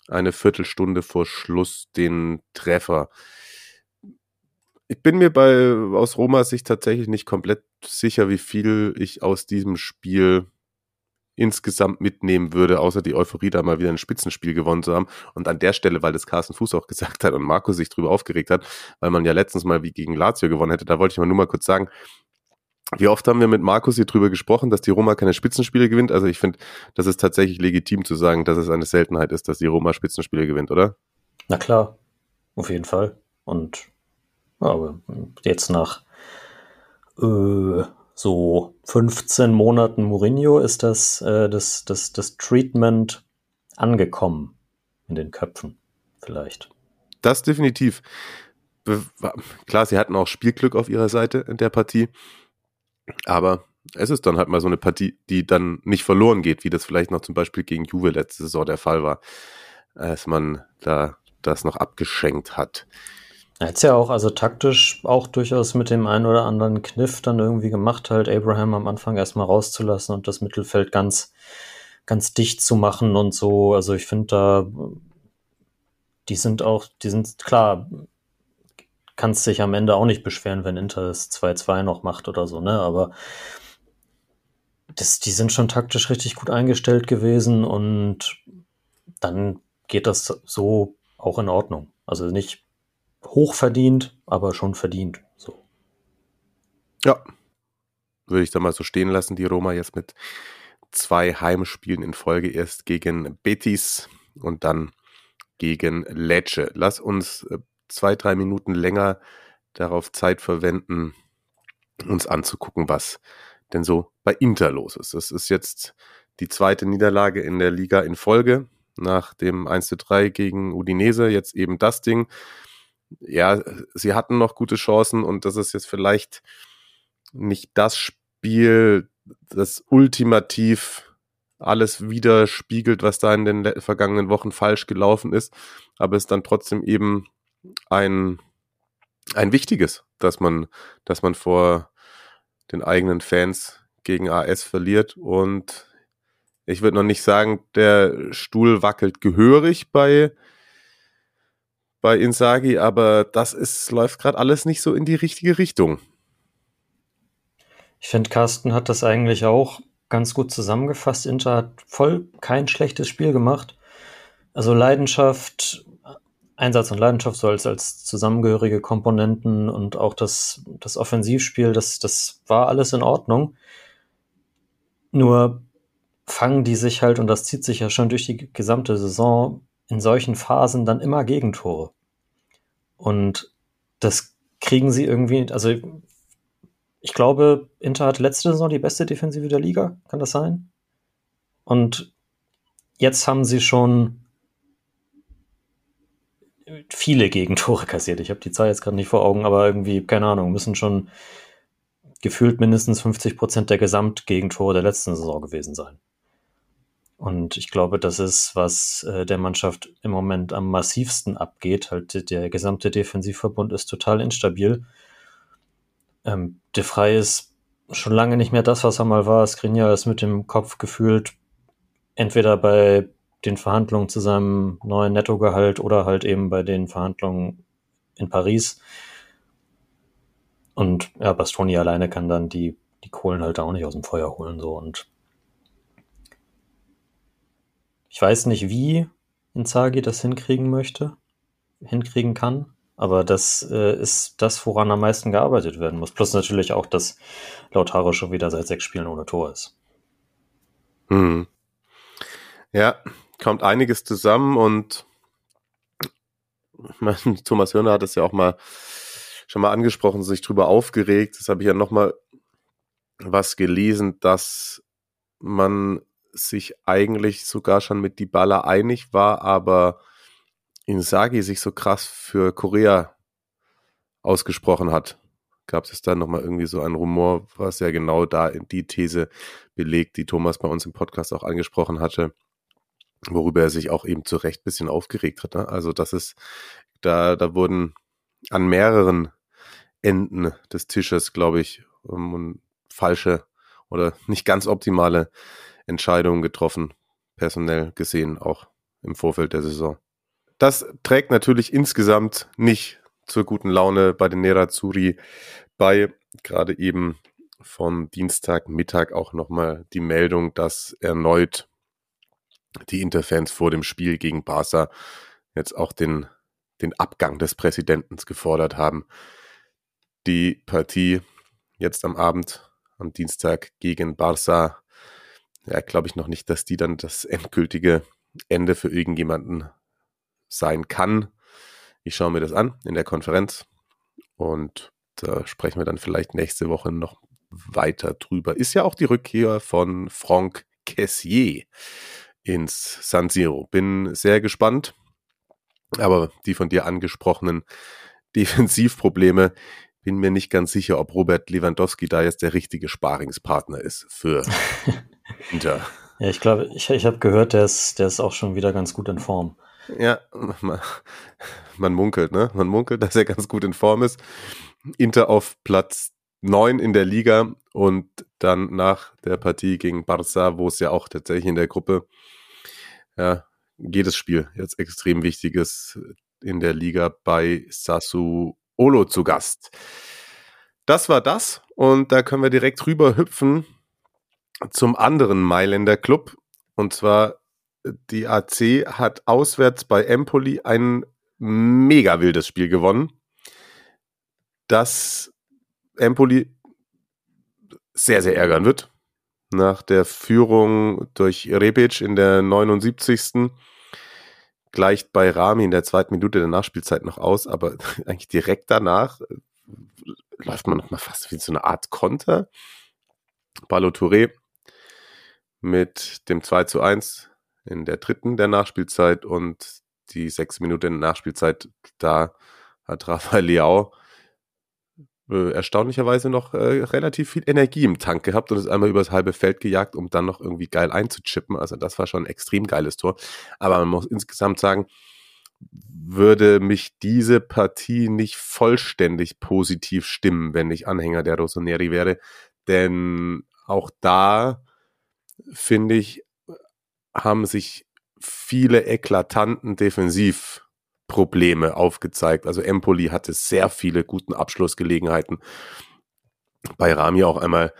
eine 0.08 0.32
Viertelstunde 0.32 1.02
vor 1.02 1.26
Schluss 1.26 1.88
den 1.96 2.42
Treffer. 2.52 3.08
Ich 4.88 5.02
bin 5.02 5.18
mir 5.18 5.32
bei 5.32 5.72
aus 5.96 6.18
Romas 6.18 6.50
Sicht 6.50 6.66
tatsächlich 6.66 7.08
nicht 7.08 7.24
komplett 7.24 7.64
sicher, 7.84 8.28
wie 8.28 8.38
viel 8.38 8.94
ich 8.98 9.22
aus 9.22 9.46
diesem 9.46 9.76
Spiel 9.76 10.46
insgesamt 11.36 12.00
mitnehmen 12.00 12.52
würde, 12.52 12.78
außer 12.78 13.02
die 13.02 13.14
Euphorie, 13.14 13.50
da 13.50 13.62
mal 13.62 13.78
wieder 13.78 13.88
ein 13.88 13.98
Spitzenspiel 13.98 14.54
gewonnen 14.54 14.82
zu 14.82 14.94
haben. 14.94 15.06
Und 15.34 15.48
an 15.48 15.58
der 15.58 15.72
Stelle, 15.72 16.02
weil 16.02 16.12
das 16.12 16.26
Carsten 16.26 16.54
Fuß 16.54 16.74
auch 16.74 16.86
gesagt 16.88 17.24
hat 17.24 17.34
und 17.34 17.42
Marco 17.42 17.72
sich 17.72 17.88
drüber 17.88 18.10
aufgeregt 18.10 18.50
hat, 18.50 18.66
weil 19.00 19.10
man 19.10 19.24
ja 19.24 19.32
letztens 19.32 19.64
mal 19.64 19.82
wie 19.82 19.92
gegen 19.92 20.14
Lazio 20.14 20.48
gewonnen 20.48 20.70
hätte, 20.70 20.84
da 20.84 20.98
wollte 20.98 21.14
ich 21.14 21.18
mal 21.18 21.26
nur 21.26 21.36
mal 21.36 21.46
kurz 21.46 21.64
sagen, 21.64 21.88
wie 22.98 23.08
oft 23.08 23.26
haben 23.28 23.40
wir 23.40 23.48
mit 23.48 23.62
Markus 23.62 23.96
hier 23.96 24.04
drüber 24.04 24.30
gesprochen, 24.30 24.70
dass 24.70 24.80
die 24.80 24.90
Roma 24.90 25.14
keine 25.14 25.34
Spitzenspiele 25.34 25.88
gewinnt? 25.88 26.12
Also 26.12 26.26
ich 26.26 26.38
finde, 26.38 26.58
das 26.94 27.06
ist 27.06 27.20
tatsächlich 27.20 27.60
legitim 27.60 28.04
zu 28.04 28.14
sagen, 28.14 28.44
dass 28.44 28.58
es 28.58 28.70
eine 28.70 28.86
Seltenheit 28.86 29.32
ist, 29.32 29.48
dass 29.48 29.58
die 29.58 29.66
Roma 29.66 29.92
Spitzenspiele 29.92 30.46
gewinnt, 30.46 30.70
oder? 30.70 30.96
Na 31.48 31.56
klar, 31.56 31.98
auf 32.54 32.70
jeden 32.70 32.84
Fall. 32.84 33.18
Und 33.44 33.88
aber 34.60 35.00
jetzt 35.44 35.70
nach 35.70 36.02
äh, 37.18 37.82
so 38.14 38.74
15 38.84 39.52
Monaten 39.52 40.04
Mourinho 40.04 40.58
ist 40.58 40.82
das, 40.82 41.20
äh, 41.20 41.48
das, 41.48 41.84
das, 41.84 42.12
das 42.12 42.36
Treatment 42.36 43.24
angekommen 43.76 44.56
in 45.08 45.16
den 45.16 45.30
Köpfen, 45.30 45.78
vielleicht. 46.22 46.70
Das 47.20 47.42
definitiv. 47.42 48.02
Klar, 49.66 49.86
sie 49.86 49.98
hatten 49.98 50.14
auch 50.14 50.26
Spielglück 50.26 50.76
auf 50.76 50.88
ihrer 50.88 51.08
Seite 51.08 51.38
in 51.48 51.56
der 51.56 51.70
Partie. 51.70 52.08
Aber 53.26 53.64
es 53.94 54.10
ist 54.10 54.26
dann 54.26 54.38
halt 54.38 54.48
mal 54.48 54.60
so 54.60 54.66
eine 54.66 54.76
Partie, 54.76 55.18
die 55.28 55.46
dann 55.46 55.80
nicht 55.84 56.04
verloren 56.04 56.42
geht, 56.42 56.64
wie 56.64 56.70
das 56.70 56.84
vielleicht 56.84 57.10
noch 57.10 57.20
zum 57.20 57.34
Beispiel 57.34 57.64
gegen 57.64 57.84
Juve 57.84 58.10
letzte 58.10 58.44
Saison 58.44 58.64
der 58.64 58.78
Fall 58.78 59.02
war, 59.02 59.20
als 59.94 60.26
man 60.26 60.62
da 60.80 61.16
das 61.42 61.64
noch 61.64 61.76
abgeschenkt 61.76 62.56
hat. 62.56 62.86
Er 63.60 63.68
hat 63.68 63.76
es 63.76 63.82
ja 63.82 63.94
auch, 63.94 64.10
also 64.10 64.30
taktisch 64.30 65.00
auch 65.04 65.26
durchaus 65.26 65.74
mit 65.74 65.90
dem 65.90 66.06
einen 66.06 66.26
oder 66.26 66.44
anderen 66.44 66.82
Kniff 66.82 67.22
dann 67.22 67.38
irgendwie 67.38 67.70
gemacht, 67.70 68.10
halt 68.10 68.28
Abraham 68.28 68.74
am 68.74 68.88
Anfang 68.88 69.16
erstmal 69.16 69.46
rauszulassen 69.46 70.14
und 70.14 70.26
das 70.26 70.40
Mittelfeld 70.40 70.90
ganz, 70.90 71.32
ganz 72.04 72.34
dicht 72.34 72.60
zu 72.62 72.74
machen 72.74 73.14
und 73.14 73.32
so. 73.32 73.74
Also 73.74 73.94
ich 73.94 74.06
finde 74.06 74.26
da, 74.26 74.66
die 76.28 76.36
sind 76.36 76.62
auch, 76.62 76.86
die 77.02 77.10
sind 77.10 77.38
klar, 77.38 77.88
kannst 79.16 79.46
dich 79.46 79.62
am 79.62 79.74
Ende 79.74 79.94
auch 79.94 80.06
nicht 80.06 80.22
beschweren, 80.22 80.64
wenn 80.64 80.76
Inter 80.76 81.06
das 81.06 81.30
2-2 81.30 81.82
noch 81.82 82.02
macht 82.02 82.28
oder 82.28 82.46
so, 82.46 82.60
ne? 82.60 82.80
Aber 82.80 83.12
das, 84.94 85.18
die 85.18 85.30
sind 85.30 85.52
schon 85.52 85.68
taktisch 85.68 86.10
richtig 86.10 86.34
gut 86.34 86.50
eingestellt 86.50 87.06
gewesen 87.06 87.64
und 87.64 88.42
dann 89.20 89.60
geht 89.88 90.06
das 90.06 90.40
so 90.44 90.96
auch 91.16 91.38
in 91.38 91.48
Ordnung. 91.48 91.92
Also 92.06 92.26
nicht 92.26 92.64
hoch 93.24 93.54
verdient, 93.54 94.16
aber 94.26 94.54
schon 94.54 94.74
verdient. 94.74 95.22
So. 95.36 95.64
Ja. 97.04 97.22
Würde 98.26 98.42
ich 98.42 98.50
da 98.50 98.58
mal 98.58 98.72
so 98.72 98.84
stehen 98.84 99.10
lassen, 99.10 99.36
die 99.36 99.44
Roma 99.44 99.72
jetzt 99.72 99.96
mit 99.96 100.14
zwei 100.90 101.34
Heimspielen 101.34 102.02
in 102.02 102.14
Folge 102.14 102.48
erst 102.50 102.86
gegen 102.86 103.36
Betis 103.42 104.08
und 104.34 104.64
dann 104.64 104.92
gegen 105.58 106.04
Lecce. 106.08 106.70
Lass 106.74 107.00
uns 107.00 107.42
äh, 107.44 107.58
zwei, 107.88 108.16
drei 108.16 108.34
Minuten 108.34 108.74
länger 108.74 109.20
darauf 109.72 110.12
Zeit 110.12 110.40
verwenden, 110.40 111.14
uns 112.06 112.26
anzugucken, 112.26 112.88
was 112.88 113.20
denn 113.72 113.84
so 113.84 114.10
bei 114.24 114.32
Inter 114.34 114.70
los 114.70 114.96
ist. 114.96 115.14
Das 115.14 115.30
ist 115.30 115.48
jetzt 115.48 115.94
die 116.40 116.48
zweite 116.48 116.86
Niederlage 116.86 117.40
in 117.40 117.58
der 117.58 117.70
Liga 117.70 118.00
in 118.00 118.16
Folge. 118.16 118.68
nach 118.96 119.34
dem 119.34 119.66
1 119.66 119.88
zu 119.88 119.96
3 119.96 120.28
gegen 120.28 120.72
Udinese, 120.72 121.26
jetzt 121.28 121.54
eben 121.56 121.78
das 121.78 122.00
Ding. 122.00 122.28
Ja, 123.20 123.60
sie 123.94 124.14
hatten 124.14 124.38
noch 124.38 124.54
gute 124.54 124.76
Chancen 124.76 125.24
und 125.24 125.44
das 125.44 125.56
ist 125.56 125.72
jetzt 125.72 125.86
vielleicht 125.86 126.42
nicht 127.32 127.72
das 127.74 127.96
Spiel, 127.96 129.08
das 129.48 129.84
ultimativ 129.88 131.12
alles 131.58 132.08
widerspiegelt, 132.08 133.02
was 133.02 133.18
da 133.18 133.34
in 133.34 133.44
den 133.44 133.80
vergangenen 133.80 134.28
Wochen 134.28 134.52
falsch 134.52 134.86
gelaufen 134.86 135.32
ist, 135.32 135.52
aber 135.98 136.16
es 136.16 136.26
dann 136.26 136.44
trotzdem 136.44 136.82
eben 136.82 137.26
ein, 137.90 138.38
ein 139.34 139.52
wichtiges, 139.52 140.04
dass 140.18 140.40
man, 140.40 140.66
dass 141.04 141.22
man 141.22 141.34
vor 141.34 141.90
den 142.72 142.82
eigenen 142.82 143.20
Fans 143.20 143.80
gegen 144.04 144.28
AS 144.28 144.62
verliert 144.62 145.16
und 145.16 145.86
ich 146.66 146.80
würde 146.80 146.96
noch 146.96 147.02
nicht 147.02 147.22
sagen, 147.22 147.62
der 147.74 148.32
Stuhl 148.32 148.82
wackelt 148.82 149.20
gehörig 149.20 149.92
bei, 149.92 150.32
bei 152.00 152.18
Insagi, 152.18 152.78
aber 152.78 153.24
das 153.24 153.52
ist, 153.52 153.90
läuft 153.90 154.18
gerade 154.18 154.38
alles 154.38 154.64
nicht 154.64 154.80
so 154.80 154.94
in 154.94 155.04
die 155.04 155.14
richtige 155.14 155.58
Richtung. 155.58 156.00
Ich 158.00 158.08
finde, 158.08 158.30
Carsten 158.30 158.72
hat 158.72 158.88
das 158.88 159.04
eigentlich 159.04 159.44
auch 159.44 159.80
ganz 160.08 160.34
gut 160.34 160.50
zusammengefasst. 160.50 161.26
Inter 161.26 161.56
hat 161.56 161.72
voll 161.86 162.28
kein 162.40 162.68
schlechtes 162.68 163.08
Spiel 163.08 163.32
gemacht. 163.32 163.76
Also 164.52 164.74
Leidenschaft, 164.74 165.84
Einsatz 166.56 166.90
und 166.90 166.98
Leidenschaft 166.98 167.36
so 167.36 167.48
als, 167.48 167.66
als 167.66 168.04
zusammengehörige 168.04 168.80
Komponenten 168.80 169.68
und 169.68 169.96
auch 169.96 170.14
das, 170.14 170.62
das 170.66 170.96
Offensivspiel, 170.96 171.72
das, 171.72 171.98
das 171.98 172.42
war 172.46 172.68
alles 172.68 172.92
in 172.92 173.02
Ordnung. 173.02 173.56
Nur 175.10 175.62
fangen 176.26 176.64
die 176.64 176.76
sich 176.76 177.02
halt, 177.02 177.18
und 177.18 177.26
das 177.26 177.44
zieht 177.44 177.64
sich 177.64 177.80
ja 177.80 177.90
schon 177.90 178.08
durch 178.08 178.26
die 178.26 178.52
gesamte 178.52 178.96
Saison, 178.96 179.62
in 179.88 180.00
solchen 180.00 180.34
Phasen 180.34 180.84
dann 180.84 181.00
immer 181.00 181.24
Gegentore. 181.24 181.90
Und 182.96 183.52
das 184.00 184.34
kriegen 184.60 184.90
sie 184.90 185.04
irgendwie, 185.04 185.50
also 185.52 185.74
ich 187.00 187.12
glaube, 187.12 187.68
Inter 187.80 188.06
hat 188.06 188.18
letzte 188.18 188.52
Saison 188.52 188.70
die 188.70 188.78
beste 188.78 189.04
Defensive 189.04 189.48
der 189.48 189.60
Liga, 189.60 189.98
kann 190.08 190.20
das 190.20 190.30
sein? 190.30 190.70
Und 191.64 192.14
jetzt 192.98 193.28
haben 193.28 193.44
sie 193.44 193.60
schon 193.60 194.23
viele 196.88 197.30
Gegentore 197.30 197.86
kassiert. 197.86 198.20
Ich 198.20 198.30
habe 198.30 198.40
die 198.40 198.50
Zahl 198.50 198.68
jetzt 198.68 198.82
gerade 198.82 198.96
nicht 198.96 199.08
vor 199.08 199.24
Augen, 199.24 199.44
aber 199.44 199.66
irgendwie, 199.66 200.04
keine 200.04 200.26
Ahnung, 200.26 200.52
müssen 200.52 200.74
schon 200.74 201.08
gefühlt 202.22 202.60
mindestens 202.60 203.02
50 203.02 203.36
Prozent 203.36 203.70
der 203.70 203.78
Gesamtgegentore 203.78 204.72
der 204.72 204.82
letzten 204.82 205.14
Saison 205.14 205.42
gewesen 205.42 205.74
sein. 205.74 205.98
Und 207.16 207.56
ich 207.56 207.70
glaube, 207.70 207.98
das 207.98 208.18
ist, 208.18 208.56
was 208.56 209.04
äh, 209.04 209.24
der 209.24 209.38
Mannschaft 209.38 209.90
im 210.02 210.10
Moment 210.10 210.52
am 210.52 210.70
massivsten 210.70 211.36
abgeht. 211.36 211.90
Halt 211.90 212.30
der 212.30 212.50
gesamte 212.50 212.90
Defensivverbund 212.90 213.72
ist 213.72 213.86
total 213.86 214.20
instabil. 214.20 214.84
Ähm, 216.24 216.60
De 216.74 216.82
Frey 216.82 217.18
ist 217.18 217.52
schon 217.90 218.12
lange 218.12 218.36
nicht 218.36 218.52
mehr 218.52 218.62
das, 218.62 218.84
was 218.84 218.98
er 218.98 219.04
mal 219.04 219.26
war. 219.26 219.46
Skriniar 219.46 219.92
ist 219.92 220.06
mit 220.06 220.22
dem 220.22 220.46
Kopf 220.46 220.78
gefühlt 220.78 221.34
entweder 222.14 222.56
bei 222.56 223.08
den 223.44 223.56
Verhandlungen 223.56 224.08
zu 224.08 224.20
seinem 224.20 224.78
neuen 224.82 225.12
Nettogehalt 225.12 225.80
oder 225.80 226.06
halt 226.06 226.24
eben 226.24 226.50
bei 226.50 226.62
den 226.62 226.88
Verhandlungen 226.88 227.64
in 228.16 228.28
Paris. 228.28 228.80
Und 230.74 231.10
ja, 231.20 231.32
Bastoni 231.32 231.76
alleine 231.76 232.08
kann 232.08 232.28
dann 232.28 232.48
die, 232.48 232.76
die 233.04 233.10
Kohlen 233.10 233.42
halt 233.42 233.58
auch 233.58 233.72
nicht 233.72 233.84
aus 233.84 233.92
dem 233.94 234.02
Feuer 234.02 234.36
holen, 234.38 234.60
so. 234.60 234.76
Und 234.76 235.06
ich 238.08 238.20
weiß 238.20 238.46
nicht, 238.46 238.68
wie 238.68 239.08
Inzaghi 239.54 240.02
das 240.02 240.20
hinkriegen 240.20 240.70
möchte, 240.70 241.16
hinkriegen 241.80 242.34
kann, 242.34 242.66
aber 242.96 243.24
das 243.24 243.68
äh, 243.70 243.94
ist 244.00 244.40
das, 244.42 244.64
woran 244.66 244.90
am 244.90 245.00
meisten 245.00 245.32
gearbeitet 245.32 245.78
werden 245.78 245.98
muss. 245.98 246.12
Plus 246.12 246.32
natürlich 246.32 246.72
auch, 246.72 246.86
dass 246.86 247.18
Lautaro 247.72 248.12
schon 248.12 248.32
wieder 248.32 248.50
seit 248.50 248.66
sechs 248.66 248.84
Spielen 248.84 249.06
ohne 249.06 249.26
Tor 249.26 249.52
ist. 249.52 249.76
Hm. 251.08 251.46
Ja, 252.72 252.96
kommt 253.42 253.62
einiges 253.62 254.04
zusammen 254.04 254.56
und 254.56 255.06
Thomas 257.44 257.74
Hörner 257.74 257.92
hat 257.92 258.02
es 258.02 258.14
ja 258.14 258.22
auch 258.22 258.32
mal 258.32 258.56
schon 259.46 259.62
mal 259.62 259.72
angesprochen, 259.72 260.22
sich 260.22 260.40
drüber 260.40 260.68
aufgeregt. 260.68 261.36
Das 261.38 261.48
habe 261.48 261.62
ich 261.62 261.66
ja 261.66 261.74
noch 261.74 261.90
mal 261.90 262.14
was 263.18 263.56
gelesen, 263.56 264.18
dass 264.20 264.82
man 265.38 266.00
sich 266.32 266.74
eigentlich 266.84 267.46
sogar 267.46 267.80
schon 267.80 268.00
mit 268.00 268.18
Dybala 268.18 268.62
einig 268.62 269.12
war, 269.12 269.42
aber 269.42 270.00
Inzaghi 270.86 271.42
sich 271.42 271.60
so 271.60 271.70
krass 271.72 272.04
für 272.04 272.52
Korea 272.52 273.14
ausgesprochen 274.22 274.90
hat. 274.90 275.18
Gab 275.66 275.84
es 275.84 276.02
dann 276.02 276.18
nochmal 276.18 276.42
irgendwie 276.42 276.66
so 276.66 276.82
ein 276.82 276.94
Rumor, 276.94 277.46
was 277.56 277.78
ja 277.78 277.90
genau 277.90 278.26
da 278.26 278.48
in 278.48 278.68
die 278.68 278.86
These 278.86 279.28
belegt, 279.74 280.16
die 280.16 280.26
Thomas 280.26 280.58
bei 280.58 280.68
uns 280.68 280.84
im 280.84 280.92
Podcast 280.92 281.32
auch 281.32 281.44
angesprochen 281.44 282.00
hatte, 282.00 282.34
worüber 283.30 283.62
er 283.62 283.70
sich 283.70 283.90
auch 283.90 284.04
eben 284.04 284.24
zu 284.24 284.36
Recht 284.36 284.60
ein 284.60 284.64
bisschen 284.64 284.88
aufgeregt 284.88 285.42
hat. 285.42 285.54
Ne? 285.54 285.68
Also 285.68 285.92
das 285.92 286.12
ist, 286.12 286.34
da, 287.00 287.36
da 287.36 287.54
wurden 287.54 287.94
an 288.50 288.66
mehreren 288.66 289.30
Enden 290.02 290.52
des 290.72 290.86
Tisches, 290.86 291.32
glaube 291.32 291.60
ich, 291.60 291.82
um, 292.02 292.60
falsche 292.90 293.44
oder 293.88 294.12
nicht 294.26 294.44
ganz 294.44 294.66
optimale 294.66 295.30
Entscheidungen 295.86 296.42
getroffen, 296.42 296.94
personell 297.36 297.92
gesehen, 297.94 298.38
auch 298.38 298.68
im 299.02 299.14
Vorfeld 299.14 299.52
der 299.52 299.62
Saison. 299.62 299.98
Das 300.58 300.86
trägt 301.02 301.30
natürlich 301.30 301.72
insgesamt 301.72 302.48
nicht 302.56 303.00
zur 303.26 303.44
guten 303.44 303.68
Laune 303.68 304.14
bei 304.14 304.28
den 304.28 304.40
Nerazzurri 304.40 305.16
bei. 305.76 306.12
Gerade 306.42 306.78
eben 306.78 307.18
vom 307.60 308.10
Dienstagmittag 308.10 309.12
auch 309.12 309.32
nochmal 309.32 309.86
die 309.92 310.00
Meldung, 310.00 310.54
dass 310.54 310.96
erneut 311.00 311.68
die 312.88 313.00
Interfans 313.00 313.50
vor 313.50 313.70
dem 313.70 313.82
Spiel 313.82 314.18
gegen 314.18 314.44
Barca 314.44 314.90
jetzt 315.54 315.76
auch 315.76 315.92
den, 315.92 316.26
den 316.82 316.92
Abgang 316.98 317.38
des 317.38 317.54
Präsidenten 317.54 318.16
gefordert 318.16 318.76
haben. 318.76 319.06
Die 320.26 320.62
Partie 320.66 321.20
jetzt 321.78 322.04
am 322.04 322.16
Abend, 322.16 322.70
am 322.98 323.12
Dienstag 323.12 323.72
gegen 323.78 324.16
Barca 324.16 324.78
ja, 325.66 325.80
glaube 325.80 326.08
ich 326.08 326.16
noch 326.16 326.28
nicht, 326.28 326.50
dass 326.50 326.64
die 326.64 326.76
dann 326.76 326.96
das 326.96 327.24
endgültige 327.24 328.02
Ende 328.48 328.74
für 328.74 328.88
irgendjemanden 328.88 329.68
sein 330.48 330.88
kann. 330.88 331.28
Ich 332.02 332.16
schaue 332.16 332.30
mir 332.30 332.40
das 332.40 332.52
an 332.52 332.74
in 332.84 332.94
der 332.94 333.04
Konferenz 333.04 333.64
und 334.36 334.92
da 335.16 335.46
sprechen 335.46 335.80
wir 335.80 335.84
dann 335.84 335.98
vielleicht 335.98 336.34
nächste 336.34 336.68
Woche 336.68 336.92
noch 336.92 337.22
weiter 337.50 338.14
drüber. 338.14 338.56
Ist 338.56 338.74
ja 338.74 338.82
auch 338.82 338.94
die 338.94 339.04
Rückkehr 339.04 339.60
von 339.60 340.10
Franck 340.10 340.66
Kessier 340.84 341.64
ins 342.44 342.98
San 343.02 343.28
Siro. 343.28 343.66
Bin 343.70 344.14
sehr 344.14 344.40
gespannt, 344.40 344.94
aber 345.98 346.30
die 346.46 346.54
von 346.54 346.68
dir 346.68 346.86
angesprochenen 346.86 347.64
Defensivprobleme, 348.36 349.52
bin 350.02 350.18
mir 350.18 350.30
nicht 350.30 350.50
ganz 350.50 350.72
sicher, 350.72 350.98
ob 350.98 351.14
Robert 351.14 351.48
Lewandowski 351.48 352.08
da 352.08 352.22
jetzt 352.22 352.42
der 352.42 352.52
richtige 352.52 352.88
Sparingspartner 352.88 353.80
ist 353.80 354.06
für 354.10 354.44
Inter. 355.50 355.80
Ja, 356.18 356.28
ich 356.28 356.40
glaube, 356.40 356.68
ich, 356.74 356.90
ich 356.90 357.06
habe 357.06 357.18
gehört, 357.18 357.54
der 357.54 357.64
ist, 357.64 357.98
der 357.98 358.06
ist 358.06 358.20
auch 358.20 358.32
schon 358.32 358.54
wieder 358.54 358.72
ganz 358.72 358.92
gut 358.92 359.08
in 359.08 359.18
Form. 359.18 359.56
Ja, 359.98 360.20
man, 360.60 360.80
man 361.76 361.92
munkelt, 361.94 362.32
ne? 362.32 362.50
Man 362.54 362.68
munkelt, 362.68 363.02
dass 363.02 363.16
er 363.16 363.24
ganz 363.24 363.48
gut 363.48 363.64
in 363.64 363.72
Form 363.72 364.02
ist. 364.02 364.22
Inter 364.98 365.28
auf 365.28 365.56
Platz 365.64 366.12
9 366.42 366.78
in 366.78 366.92
der 366.92 367.04
Liga 367.04 367.54
und 367.72 368.08
dann 368.38 368.74
nach 368.74 369.14
der 369.24 369.38
Partie 369.38 369.78
gegen 369.78 370.04
Barça, 370.04 370.58
wo 370.58 370.68
es 370.68 370.78
ja 370.78 370.90
auch 370.90 371.08
tatsächlich 371.08 371.46
in 371.46 371.54
der 371.54 371.68
Gruppe 371.68 372.06
ja, 373.16 373.44
jedes 373.76 374.16
Spiel 374.16 374.48
jetzt 374.54 374.78
extrem 374.78 375.22
wichtig 375.22 375.54
ist, 375.54 375.98
in 376.42 376.60
der 376.60 376.74
Liga 376.74 377.14
bei 377.24 377.66
Sassuolo 377.70 379.04
zu 379.06 379.24
Gast. 379.24 379.70
Das 380.86 381.08
war 381.08 381.20
das 381.20 381.62
und 381.74 382.12
da 382.12 382.22
können 382.22 382.42
wir 382.42 382.50
direkt 382.50 382.86
rüber 382.86 383.16
hüpfen 383.16 383.66
zum 384.70 384.96
anderen 384.96 385.42
Mailänder 385.42 385.96
Club. 385.96 386.36
Und 386.74 386.92
zwar 386.92 387.40
die 388.10 388.26
AC 388.26 388.86
hat 388.86 389.22
auswärts 389.26 389.84
bei 389.84 390.04
Empoli 390.04 390.60
ein 390.62 391.04
mega 391.38 392.20
wildes 392.20 392.46
Spiel 392.46 392.68
gewonnen. 392.68 393.12
Das 394.68 395.32
Empoli 395.96 396.54
sehr, 397.92 398.22
sehr 398.22 398.36
ärgern 398.36 398.64
wird. 398.64 398.90
Nach 399.54 399.82
der 399.82 400.04
Führung 400.04 401.06
durch 401.14 401.48
Rebic 401.48 402.00
in 402.00 402.16
der 402.16 402.42
79. 402.42 403.52
gleicht 404.72 405.12
bei 405.12 405.30
Rami 405.30 405.62
in 405.64 405.70
der 405.70 405.84
zweiten 405.84 406.12
Minute 406.12 406.40
der 406.40 406.48
Nachspielzeit 406.48 407.04
noch 407.04 407.18
aus, 407.18 407.46
aber 407.46 407.76
eigentlich 408.06 408.26
direkt 408.26 408.70
danach 408.70 409.20
äh, 409.20 409.36
läuft 410.38 410.66
man 410.66 410.78
nochmal 410.78 410.98
fast 410.98 411.30
wie 411.30 411.38
so 411.38 411.52
eine 411.52 411.62
Art 411.62 411.90
Konter. 411.90 412.48
Paulo 413.68 413.88
Touré 413.88 414.32
mit 415.60 416.28
dem 416.28 416.42
2 416.42 416.64
zu 416.64 416.80
1 416.80 417.30
in 417.64 417.84
der 417.84 417.98
dritten 417.98 418.36
der 418.36 418.48
Nachspielzeit 418.48 419.24
und 419.24 419.82
die 420.10 420.28
sechs 420.30 420.58
Minuten 420.58 420.98
Nachspielzeit, 420.98 421.68
da 421.98 422.34
hat 422.86 423.06
Rafael 423.06 423.44
Leao 423.44 423.94
äh, 425.34 425.50
erstaunlicherweise 425.50 426.30
noch 426.30 426.54
äh, 426.54 426.82
relativ 426.84 427.30
viel 427.30 427.42
Energie 427.46 427.84
im 427.84 427.98
Tank 427.98 428.22
gehabt 428.22 428.52
und 428.52 428.58
ist 428.58 428.68
einmal 428.68 428.88
übers 428.88 429.10
halbe 429.10 429.32
Feld 429.32 429.60
gejagt, 429.60 429.96
um 429.96 430.08
dann 430.08 430.24
noch 430.26 430.40
irgendwie 430.40 430.68
geil 430.68 430.90
einzuchippen. 430.92 431.56
Also 431.56 431.76
das 431.76 431.98
war 431.98 432.06
schon 432.06 432.22
ein 432.24 432.30
extrem 432.30 432.66
geiles 432.66 432.96
Tor. 432.96 433.16
Aber 433.58 433.78
man 433.80 433.88
muss 433.88 434.06
insgesamt 434.06 434.60
sagen, 434.60 434.86
würde 435.70 436.60
mich 436.60 436.98
diese 436.98 437.40
Partie 437.40 438.08
nicht 438.08 438.36
vollständig 438.36 439.40
positiv 439.40 440.06
stimmen, 440.06 440.54
wenn 440.54 440.70
ich 440.70 440.86
Anhänger 440.88 441.22
der 441.22 441.36
Rossoneri 441.36 441.90
wäre. 441.90 442.18
Denn 442.68 443.44
auch 443.66 443.90
da, 444.00 444.62
finde 445.52 445.96
ich, 445.96 446.22
haben 447.14 447.46
sich 447.46 447.86
viele 448.20 448.86
eklatanten 448.86 449.76
Defensivprobleme 451.08 451.76
aufgezeigt. 451.76 452.46
Also 452.46 452.60
Empoli 452.60 453.06
hatte 453.06 453.32
sehr 453.32 453.68
viele 453.68 454.04
guten 454.04 454.34
Abschlussgelegenheiten. 454.34 455.38
Bei 456.76 456.92
Rami 456.92 457.24
auch 457.24 457.36
einmal, 457.36 457.72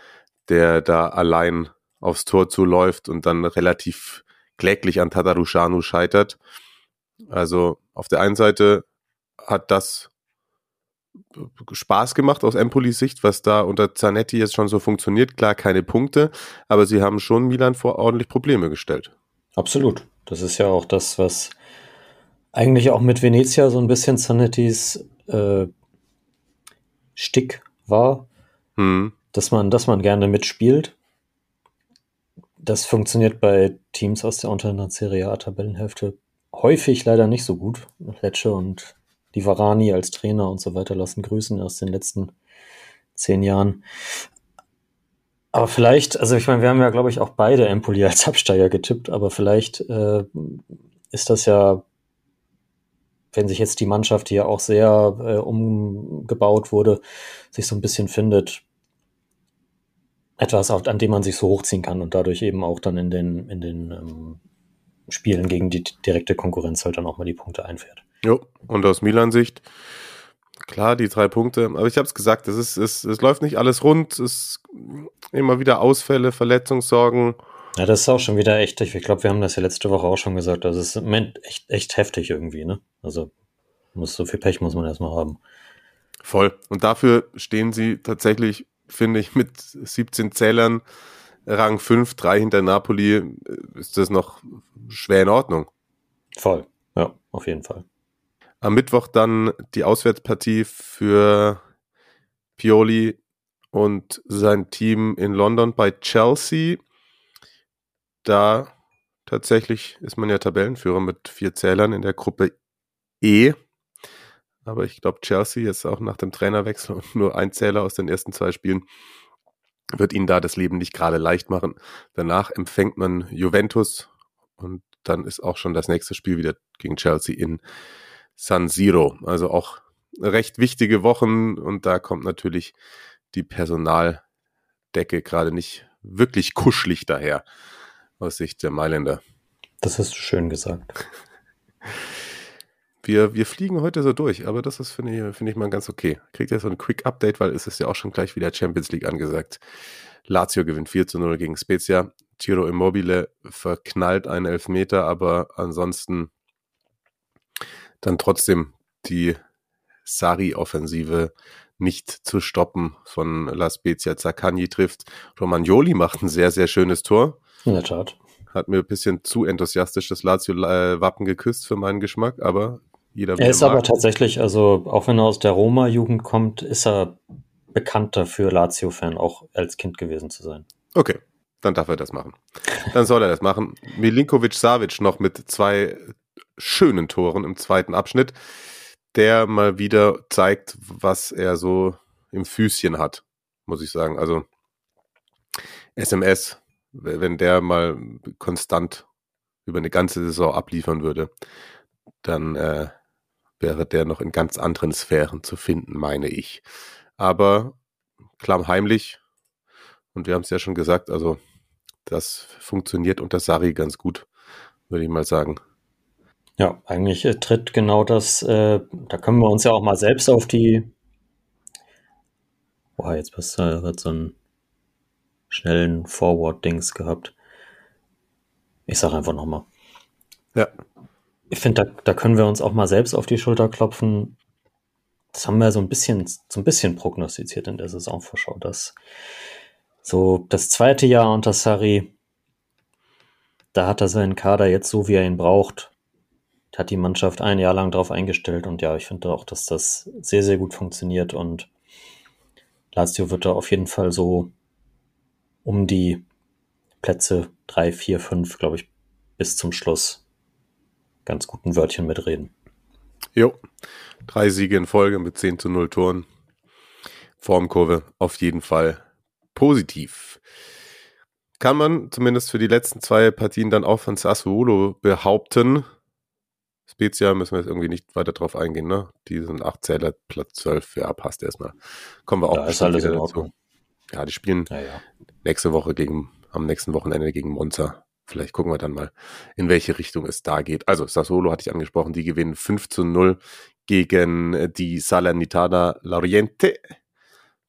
der 0.49 0.81
da 0.81 1.09
allein 1.09 1.69
aufs 1.99 2.25
Tor 2.25 2.49
zuläuft 2.49 3.09
und 3.09 3.25
dann 3.25 3.45
relativ 3.45 4.23
kläglich 4.57 5.01
an 5.01 5.09
Tatarushanu 5.09 5.81
scheitert. 5.81 6.37
Also 7.29 7.79
auf 7.93 8.07
der 8.07 8.21
einen 8.21 8.35
Seite 8.35 8.85
hat 9.39 9.71
das 9.71 10.09
Spaß 11.71 12.13
gemacht 12.13 12.43
aus 12.43 12.55
Empolis 12.55 12.99
Sicht, 12.99 13.23
was 13.23 13.41
da 13.41 13.61
unter 13.61 13.95
Zanetti 13.95 14.37
jetzt 14.37 14.53
schon 14.53 14.67
so 14.67 14.79
funktioniert. 14.79 15.37
Klar, 15.37 15.55
keine 15.55 15.81
Punkte, 15.81 16.29
aber 16.67 16.85
sie 16.85 17.01
haben 17.01 17.19
schon 17.19 17.47
Milan 17.47 17.73
vor 17.73 17.97
ordentlich 17.97 18.27
Probleme 18.27 18.69
gestellt. 18.69 19.11
Absolut. 19.55 20.05
Das 20.25 20.41
ist 20.41 20.57
ja 20.57 20.67
auch 20.67 20.85
das, 20.85 21.17
was 21.17 21.51
eigentlich 22.55 22.89
auch 22.89 23.01
mit 23.01 23.21
Venezia 23.21 23.69
so 23.69 23.79
ein 23.79 23.87
bisschen 23.87 24.17
Zanettis 24.17 25.05
äh, 25.27 25.67
Stick 27.13 27.61
war, 27.85 28.27
hm. 28.77 29.11
dass 29.33 29.51
man, 29.51 29.69
dass 29.69 29.87
man 29.87 30.01
gerne 30.01 30.27
mitspielt. 30.27 30.95
Das 32.57 32.85
funktioniert 32.85 33.41
bei 33.41 33.77
Teams 33.91 34.23
aus 34.23 34.37
der 34.37 34.49
unteren 34.49 34.89
Serie 34.89 35.29
A 35.29 35.35
Tabellenhälfte 35.35 36.17
häufig 36.53 37.03
leider 37.03 37.27
nicht 37.27 37.43
so 37.43 37.57
gut. 37.57 37.87
Lecce 38.21 38.53
und 38.53 38.95
die 39.35 39.45
Varani 39.45 39.91
als 39.91 40.11
Trainer 40.11 40.49
und 40.49 40.61
so 40.61 40.73
weiter 40.73 40.95
lassen 40.95 41.21
grüßen 41.21 41.61
aus 41.61 41.77
den 41.77 41.89
letzten 41.89 42.31
zehn 43.15 43.43
Jahren. 43.43 43.83
Aber 45.51 45.67
vielleicht, 45.67 46.17
also 46.19 46.37
ich 46.37 46.47
meine, 46.47 46.61
wir 46.61 46.69
haben 46.69 46.79
ja, 46.79 46.89
glaube 46.89 47.09
ich, 47.09 47.19
auch 47.19 47.29
beide 47.29 47.67
Empoli 47.67 48.03
als 48.05 48.27
Absteiger 48.27 48.69
getippt, 48.69 49.09
aber 49.09 49.29
vielleicht 49.29 49.81
äh, 49.81 50.23
ist 51.11 51.29
das 51.29 51.45
ja, 51.45 51.83
wenn 53.35 53.47
sich 53.47 53.59
jetzt 53.59 53.79
die 53.79 53.85
Mannschaft, 53.85 54.29
die 54.29 54.35
ja 54.35 54.45
auch 54.45 54.59
sehr 54.59 55.15
äh, 55.19 55.37
umgebaut 55.37 56.71
wurde, 56.71 57.01
sich 57.51 57.67
so 57.67 57.75
ein 57.75 57.81
bisschen 57.81 58.07
findet, 58.07 58.61
etwas, 60.37 60.69
an 60.69 60.97
dem 60.97 61.11
man 61.11 61.23
sich 61.23 61.35
so 61.37 61.47
hochziehen 61.47 61.81
kann 61.81 62.01
und 62.01 62.13
dadurch 62.13 62.41
eben 62.41 62.63
auch 62.63 62.79
dann 62.79 62.97
in 62.97 63.09
den, 63.09 63.49
in 63.49 63.61
den 63.61 63.91
ähm, 63.91 64.39
Spielen 65.07 65.47
gegen 65.47 65.69
die 65.69 65.83
direkte 66.05 66.35
Konkurrenz 66.35 66.83
halt 66.83 66.97
dann 66.97 67.05
auch 67.05 67.17
mal 67.17 67.25
die 67.25 67.33
Punkte 67.33 67.65
einfährt. 67.65 68.03
Jo, 68.23 68.41
und 68.67 68.85
aus 68.85 69.01
Milan-Sicht, 69.01 69.61
klar, 70.67 70.95
die 70.95 71.07
drei 71.07 71.27
Punkte, 71.27 71.65
aber 71.65 71.87
ich 71.87 71.97
habe 71.97 72.07
es 72.07 72.13
gesagt, 72.13 72.47
es, 72.47 73.03
läuft 73.21 73.41
nicht 73.43 73.57
alles 73.57 73.83
rund, 73.83 74.19
es 74.19 74.61
immer 75.31 75.59
wieder 75.59 75.79
Ausfälle, 75.79 76.31
Verletzungssorgen. 76.31 77.35
Ja, 77.77 77.85
das 77.85 78.01
ist 78.01 78.09
auch 78.09 78.19
schon 78.19 78.37
wieder 78.37 78.57
echt, 78.59 78.79
ich 78.79 78.93
glaube, 79.03 79.23
wir 79.23 79.29
haben 79.29 79.41
das 79.41 79.57
ja 79.57 79.61
letzte 79.61 79.89
Woche 79.89 80.07
auch 80.07 80.17
schon 80.17 80.35
gesagt, 80.35 80.63
das 80.63 80.77
ist 80.77 80.95
im 80.95 81.05
Moment 81.05 81.43
echt, 81.43 81.69
echt 81.69 81.97
heftig 81.97 82.29
irgendwie, 82.29 82.63
ne? 82.63 82.79
Also 83.01 83.31
muss, 83.93 84.15
so 84.15 84.25
viel 84.25 84.39
Pech 84.39 84.61
muss 84.61 84.75
man 84.75 84.85
erstmal 84.85 85.15
haben. 85.15 85.39
Voll. 86.23 86.57
Und 86.69 86.83
dafür 86.83 87.29
stehen 87.35 87.73
sie 87.73 87.97
tatsächlich, 87.97 88.65
finde 88.87 89.19
ich, 89.19 89.35
mit 89.35 89.59
17 89.59 90.31
Zählern 90.31 90.81
Rang 91.47 91.79
5, 91.79 92.15
3 92.15 92.39
hinter 92.39 92.61
Napoli, 92.61 93.15
äh, 93.15 93.33
ist 93.75 93.97
das 93.97 94.09
noch 94.09 94.41
schwer 94.87 95.21
in 95.21 95.29
Ordnung. 95.29 95.67
Voll, 96.37 96.65
ja, 96.95 97.13
auf 97.31 97.47
jeden 97.47 97.63
Fall. 97.63 97.83
Am 98.59 98.73
Mittwoch 98.73 99.07
dann 99.07 99.53
die 99.75 99.83
Auswärtspartie 99.83 100.63
für 100.65 101.61
Pioli 102.57 103.19
und 103.69 104.21
sein 104.25 104.71
Team 104.71 105.15
in 105.17 105.33
London 105.33 105.73
bei 105.73 105.91
Chelsea. 105.91 106.77
Da 108.25 108.67
tatsächlich 109.25 109.97
ist 110.01 110.17
man 110.17 110.29
ja 110.29 110.39
Tabellenführer 110.39 110.99
mit 110.99 111.29
vier 111.29 111.53
Zählern 111.53 111.93
in 111.93 112.01
der 112.01 112.13
Gruppe 112.13 112.57
E. 113.21 113.53
Aber 114.65 114.83
ich 114.83 114.99
glaube, 114.99 115.21
Chelsea 115.21 115.63
jetzt 115.63 115.85
auch 115.85 115.99
nach 115.99 116.17
dem 116.17 116.31
Trainerwechsel 116.31 116.95
und 116.95 117.15
nur 117.15 117.35
ein 117.35 117.51
Zähler 117.51 117.83
aus 117.83 117.93
den 117.93 118.09
ersten 118.09 118.33
zwei 118.33 118.51
Spielen 118.51 118.85
wird 119.95 120.11
ihnen 120.11 120.25
da 120.25 120.39
das 120.39 120.55
Leben 120.55 120.79
nicht 120.79 120.93
gerade 120.93 121.17
leicht 121.17 121.51
machen. 121.51 121.75
Danach 122.13 122.49
empfängt 122.49 122.97
man 122.97 123.27
Juventus 123.29 124.09
und 124.55 124.81
dann 125.03 125.25
ist 125.25 125.43
auch 125.43 125.57
schon 125.57 125.75
das 125.75 125.87
nächste 125.87 126.15
Spiel 126.15 126.37
wieder 126.37 126.55
gegen 126.79 126.95
Chelsea 126.95 127.35
in 127.37 127.61
San 128.35 128.69
Siro. 128.69 129.19
Also 129.23 129.51
auch 129.51 129.81
recht 130.19 130.57
wichtige 130.57 131.03
Wochen 131.03 131.59
und 131.59 131.85
da 131.85 131.99
kommt 131.99 132.23
natürlich 132.23 132.73
die 133.35 133.43
Personaldecke 133.43 135.21
gerade 135.23 135.51
nicht 135.51 135.87
wirklich 136.01 136.55
kuschelig 136.55 137.05
daher 137.05 137.43
aus 138.19 138.37
Sicht 138.37 138.63
der 138.63 138.71
Mailänder. 138.71 139.21
Das 139.81 139.99
hast 139.99 140.11
du 140.11 140.17
schön 140.17 140.49
gesagt. 140.49 141.07
Wir, 143.07 143.35
wir 143.35 143.45
fliegen 143.45 143.81
heute 143.81 144.01
so 144.01 144.13
durch, 144.13 144.47
aber 144.47 144.63
das 144.63 144.79
ist, 144.79 144.89
finde 144.89 145.29
ich, 145.29 145.35
finde 145.35 145.51
ich 145.51 145.55
mal 145.55 145.69
ganz 145.69 145.89
okay. 145.89 146.19
Kriegt 146.33 146.49
ihr 146.49 146.59
so 146.59 146.67
ein 146.67 146.79
Quick 146.79 147.05
Update, 147.05 147.39
weil 147.39 147.51
es 147.51 147.67
ist 147.67 147.79
ja 147.79 147.85
auch 147.85 147.93
schon 147.93 148.09
gleich 148.09 148.35
wieder 148.35 148.51
Champions 148.51 148.91
League 148.91 149.05
angesagt. 149.05 149.59
Lazio 150.25 150.65
gewinnt 150.65 150.89
4 150.89 151.05
zu 151.05 151.19
0 151.19 151.37
gegen 151.37 151.55
Spezia. 151.55 152.11
Tiro 152.39 152.65
Immobile 152.65 153.29
verknallt 153.43 154.25
einen 154.25 154.47
Elfmeter, 154.47 155.05
aber 155.05 155.49
ansonsten 155.55 156.31
dann 158.01 158.17
trotzdem 158.17 158.73
die 159.05 159.35
Sari-Offensive 160.03 161.31
nicht 161.77 162.09
zu 162.09 162.39
stoppen 162.39 162.95
von 163.05 163.47
La 163.47 163.69
Spezia. 163.69 164.17
Zaccagni 164.17 164.67
trifft. 164.67 165.03
Romagnoli 165.39 165.93
macht 165.93 166.23
ein 166.23 166.29
sehr, 166.29 166.49
sehr 166.51 166.67
schönes 166.67 167.03
Tor. 167.03 167.39
In 167.65 167.73
der 167.73 167.83
Tat. 167.83 168.17
Hat 168.53 168.67
mir 168.67 168.77
ein 168.77 168.85
bisschen 168.85 169.23
zu 169.23 169.45
enthusiastisch 169.45 170.07
das 170.07 170.23
Lazio-Wappen 170.23 171.25
geküsst 171.25 171.67
für 171.67 171.75
meinen 171.75 171.99
Geschmack, 171.99 172.41
aber 172.41 172.79
jeder 173.13 173.37
Er 173.39 173.49
ist 173.49 173.63
aber 173.63 173.81
tatsächlich, 173.83 174.39
also 174.39 174.83
auch 174.85 175.07
wenn 175.07 175.17
er 175.19 175.25
aus 175.25 175.39
der 175.39 175.51
Roma-Jugend 175.51 176.23
kommt, 176.23 176.61
ist 176.61 176.85
er 176.85 177.17
bekannt 177.67 178.15
dafür, 178.15 178.51
Lazio-Fan 178.51 179.17
auch 179.17 179.43
als 179.53 179.77
Kind 179.77 179.97
gewesen 179.97 180.29
zu 180.29 180.43
sein. 180.43 180.65
Okay, 180.93 181.19
dann 181.61 181.73
darf 181.73 181.89
er 181.89 181.97
das 181.97 182.13
machen. 182.13 182.33
Dann 182.93 183.05
soll 183.05 183.21
er 183.21 183.29
das 183.29 183.41
machen. 183.41 183.75
Milinkovic 183.97 184.53
Savic 184.53 185.01
noch 185.01 185.19
mit 185.19 185.37
zwei 185.49 185.97
schönen 186.57 187.07
Toren 187.07 187.43
im 187.43 187.57
zweiten 187.57 187.93
Abschnitt, 187.93 188.33
der 189.15 189.47
mal 189.47 189.77
wieder 189.77 190.19
zeigt, 190.29 190.77
was 190.79 191.31
er 191.31 191.57
so 191.57 191.95
im 192.31 192.45
Füßchen 192.45 192.97
hat, 192.97 193.23
muss 193.65 193.81
ich 193.81 193.91
sagen. 193.91 194.19
Also 194.19 194.45
SMS, 195.95 196.61
wenn 197.01 197.37
der 197.37 197.61
mal 197.61 197.97
konstant 198.37 199.07
über 199.65 199.79
eine 199.79 199.89
ganze 199.89 200.23
Saison 200.25 200.53
abliefern 200.53 201.01
würde, 201.01 201.31
dann 202.21 202.55
äh, 202.55 202.89
wäre 203.59 203.85
der 203.85 204.05
noch 204.05 204.21
in 204.21 204.31
ganz 204.31 204.57
anderen 204.57 204.91
Sphären 204.91 205.43
zu 205.43 205.55
finden, 205.55 205.97
meine 205.97 206.27
ich. 206.27 206.61
Aber 207.17 207.73
klammheimlich, 208.37 209.19
und 210.13 210.27
wir 210.27 210.35
haben 210.35 210.41
es 210.41 210.49
ja 210.49 210.59
schon 210.59 210.75
gesagt, 210.75 211.09
also 211.09 211.37
das 212.05 212.47
funktioniert 212.59 213.21
unter 213.21 213.39
Sari 213.39 213.73
ganz 213.73 213.97
gut, 213.97 214.27
würde 214.89 215.03
ich 215.03 215.09
mal 215.09 215.25
sagen. 215.25 215.55
Ja, 216.57 216.81
eigentlich 216.85 217.25
äh, 217.25 217.35
tritt 217.35 217.73
genau 217.73 218.03
das, 218.03 218.41
äh, 218.43 218.79
da 218.91 219.17
können 219.17 219.39
wir 219.39 219.49
uns 219.49 219.63
ja 219.63 219.71
auch 219.71 219.81
mal 219.81 219.97
selbst 219.97 220.29
auf 220.29 220.47
die. 220.47 220.83
Boah, 222.95 223.15
jetzt 223.15 223.35
hast 223.35 223.59
du 223.59 223.63
gerade 223.81 223.99
so 223.99 224.09
einen 224.09 224.35
schnellen 225.55 226.05
Forward-Dings 226.05 226.93
gehabt. 226.93 227.33
Ich 228.85 228.99
sag 228.99 229.13
einfach 229.13 229.33
nochmal. 229.33 229.63
Ja. 230.53 230.67
Ich 231.49 231.59
finde, 231.59 231.85
da, 231.85 231.91
da 232.03 232.13
können 232.13 232.37
wir 232.37 232.45
uns 232.45 232.61
auch 232.61 232.73
mal 232.73 232.87
selbst 232.87 233.13
auf 233.13 233.25
die 233.25 233.37
Schulter 233.37 233.69
klopfen. 233.69 234.37
Das 235.31 235.47
haben 235.47 235.57
wir 235.57 235.71
so 235.71 235.79
ein 235.79 235.89
bisschen, 235.89 236.25
so 236.49 236.59
ein 236.59 236.63
bisschen 236.63 236.95
prognostiziert 236.95 237.67
in 237.67 237.77
der 237.77 237.89
Saisonvorschau, 237.89 238.57
dass 238.59 238.95
so 240.01 240.45
das 240.49 240.69
zweite 240.69 241.05
Jahr 241.05 241.33
unter 241.33 241.53
Sari, 241.53 242.13
da 243.73 243.87
hat 243.87 244.01
er 244.01 244.07
seinen 244.07 244.35
Kader 244.35 244.67
jetzt 244.67 244.89
so, 244.89 245.07
wie 245.07 245.15
er 245.15 245.25
ihn 245.25 245.37
braucht, 245.37 245.91
hat 246.77 246.89
die 246.89 246.97
Mannschaft 246.97 247.41
ein 247.41 247.59
Jahr 247.59 247.73
lang 247.73 247.91
darauf 247.91 248.11
eingestellt 248.11 248.67
und 248.67 248.81
ja, 248.81 248.95
ich 248.95 249.05
finde 249.05 249.31
auch, 249.31 249.45
dass 249.45 249.65
das 249.65 250.09
sehr, 250.21 250.43
sehr 250.43 250.57
gut 250.57 250.73
funktioniert 250.73 251.33
und 251.33 251.69
Lazio 252.93 253.29
wird 253.29 253.45
da 253.45 253.51
auf 253.51 253.71
jeden 253.71 253.87
Fall 253.87 254.11
so 254.11 254.51
um 255.65 255.87
die 255.87 256.23
Plätze 257.01 257.49
drei, 257.67 257.91
vier, 257.91 258.21
fünf, 258.21 258.57
glaube 258.57 258.77
ich, 258.77 258.89
bis 259.37 259.57
zum 259.57 259.73
Schluss 259.73 260.25
ganz 261.25 261.47
guten 261.47 261.75
Wörtchen 261.75 262.05
mitreden. 262.05 262.55
Jo, 263.33 263.59
drei 264.27 264.49
Siege 264.49 264.77
in 264.77 264.85
Folge 264.85 265.19
mit 265.19 265.37
10 265.37 265.59
zu 265.59 265.67
0 265.67 265.89
Toren. 265.89 266.25
Formkurve 267.37 268.03
auf 268.17 268.35
jeden 268.37 268.61
Fall 268.61 269.03
positiv. 269.55 270.39
Kann 271.59 271.77
man 271.77 272.11
zumindest 272.11 272.51
für 272.51 272.59
die 272.59 272.67
letzten 272.67 273.01
zwei 273.01 273.31
Partien 273.31 273.69
dann 273.69 273.83
auch 273.83 273.99
von 273.99 274.17
Sassuolo 274.17 274.97
behaupten. 275.01 275.83
Spezia 276.85 277.33
müssen 277.33 277.53
wir 277.53 277.59
jetzt 277.59 277.67
irgendwie 277.67 277.89
nicht 277.89 278.15
weiter 278.15 278.33
drauf 278.33 278.55
eingehen, 278.55 278.87
ne? 278.87 279.09
Die 279.27 279.41
sind 279.41 279.63
8 279.63 279.83
Zähler, 279.83 280.13
Platz 280.27 280.53
12, 280.53 280.97
ja, 280.97 281.13
passt 281.13 281.41
erstmal. 281.41 281.73
Kommen 282.25 282.43
wir 282.43 282.49
auch 282.49 282.55
Da 282.55 282.67
ist 282.67 282.81
alles 282.81 283.03
in 283.03 283.13
dazu. 283.13 283.51
Ja, 284.11 284.25
die 284.25 284.31
spielen 284.31 284.65
Ja, 284.69 284.79
ja. 284.79 285.01
nächste 285.43 285.73
Woche 285.73 285.93
gegen, 285.93 286.31
am 286.51 286.65
nächsten 286.65 286.93
Wochenende 286.93 287.31
gegen 287.31 287.49
Monza. 287.49 288.05
Vielleicht 288.27 288.53
gucken 288.53 288.71
wir 288.71 288.77
dann 288.77 288.93
mal, 288.93 289.11
in 289.55 289.69
welche 289.69 289.99
Richtung 289.99 290.25
es 290.25 290.41
da 290.41 290.61
geht. 290.61 290.87
Also, 290.87 291.05
Sassuolo 291.05 291.51
hatte 291.51 291.61
ich 291.61 291.73
angesprochen, 291.73 292.13
die 292.13 292.23
gewinnen 292.23 292.55
5 292.55 292.89
zu 292.89 293.03
0 293.03 293.37
gegen 293.85 294.53
äh, 294.53 294.69
die 294.69 294.99
Salernitana 294.99 295.99
Loriente, 296.01 296.75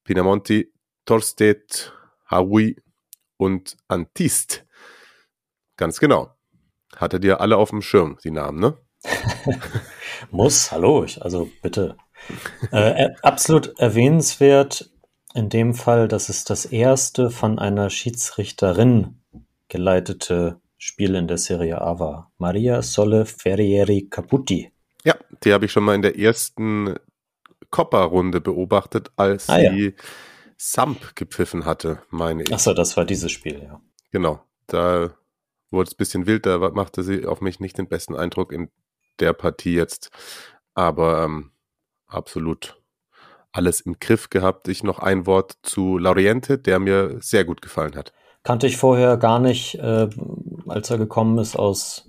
Pinamonti, 0.05 0.73
Torstedt, 1.05 1.93
Haui 2.31 2.77
und 3.37 3.77
Antist. 3.89 4.65
Ganz 5.77 6.01
genau. 6.01 6.35
Hattet 6.97 7.25
ihr 7.25 7.41
alle 7.41 7.59
auf 7.59 7.71
dem 7.71 7.83
Schirm, 7.83 8.17
die 8.25 8.31
Namen, 8.31 8.59
ne? 8.59 8.79
Muss, 10.31 10.73
hallo, 10.73 11.05
ich, 11.05 11.23
also 11.23 11.51
bitte. 11.61 11.97
Äh, 12.73 13.11
absolut 13.23 13.79
erwähnenswert 13.79 14.91
in 15.37 15.49
dem 15.51 15.75
Fall, 15.75 16.09
dass 16.09 16.29
es 16.29 16.45
das 16.45 16.65
erste 16.65 17.31
von 17.31 17.59
einer 17.59 17.91
Schiedsrichterin 17.91 19.21
geleitete 19.69 20.61
Spiel 20.79 21.15
in 21.15 21.29
der 21.29 21.39
Serie 21.39 21.81
A 21.81 21.99
war. 21.99 22.33
Maria 22.39 22.83
Solle 22.83 23.27
Ferrieri 23.27 24.09
Caputi. 24.09 24.73
Ja, 25.05 25.15
die 25.45 25.53
habe 25.53 25.67
ich 25.67 25.73
schon 25.73 25.85
mal 25.85 25.95
in 25.95 26.03
der 26.03 26.19
ersten 26.19 26.95
Coppa-Runde 27.71 28.41
beobachtet, 28.41 29.11
als 29.17 29.49
Ah, 29.49 29.59
ja. 29.59 29.73
sie 29.73 29.95
Samp 30.57 31.15
gepfiffen 31.17 31.65
hatte, 31.67 32.03
meine 32.11 32.43
ich. 32.43 32.53
Achso, 32.53 32.73
das 32.73 32.97
war 32.97 33.05
dieses 33.05 33.31
Spiel, 33.31 33.63
ja. 33.63 33.81
Genau, 34.13 34.41
da 34.69 35.15
wurde 35.71 35.89
es 35.89 35.95
ein 35.95 35.99
bisschen 35.99 36.27
wild, 36.27 36.47
da 36.47 36.59
machte 36.71 37.03
sie 37.03 37.27
auf 37.27 37.41
mich 37.41 37.61
nicht 37.61 37.77
den 37.77 37.89
besten 37.89 38.15
Eindruck 38.15 38.53
in 38.53 38.71
der 39.21 39.33
Partie 39.35 39.75
jetzt. 39.75 40.11
Aber 40.75 41.25
ähm, 41.25 41.51
absolut 42.07 42.81
alles 43.57 43.81
im 43.81 43.99
Griff 43.99 44.31
gehabt. 44.31 44.69
Ich 44.69 44.83
noch 44.83 44.99
ein 44.99 45.27
Wort 45.27 45.57
zu 45.63 45.99
Lauriente, 45.99 46.59
der 46.59 46.79
mir 46.79 47.17
sehr 47.21 47.45
gut 47.45 47.63
gefallen 47.63 47.97
hat. 47.97 48.13
Kannte 48.43 48.67
ich 48.67 48.77
vorher 48.77 49.17
gar 49.17 49.39
nicht, 49.39 49.75
äh, 49.77 50.09
als 50.69 50.91
er 50.91 50.99
gekommen 50.99 51.39
ist 51.39 51.57
aus 51.57 52.09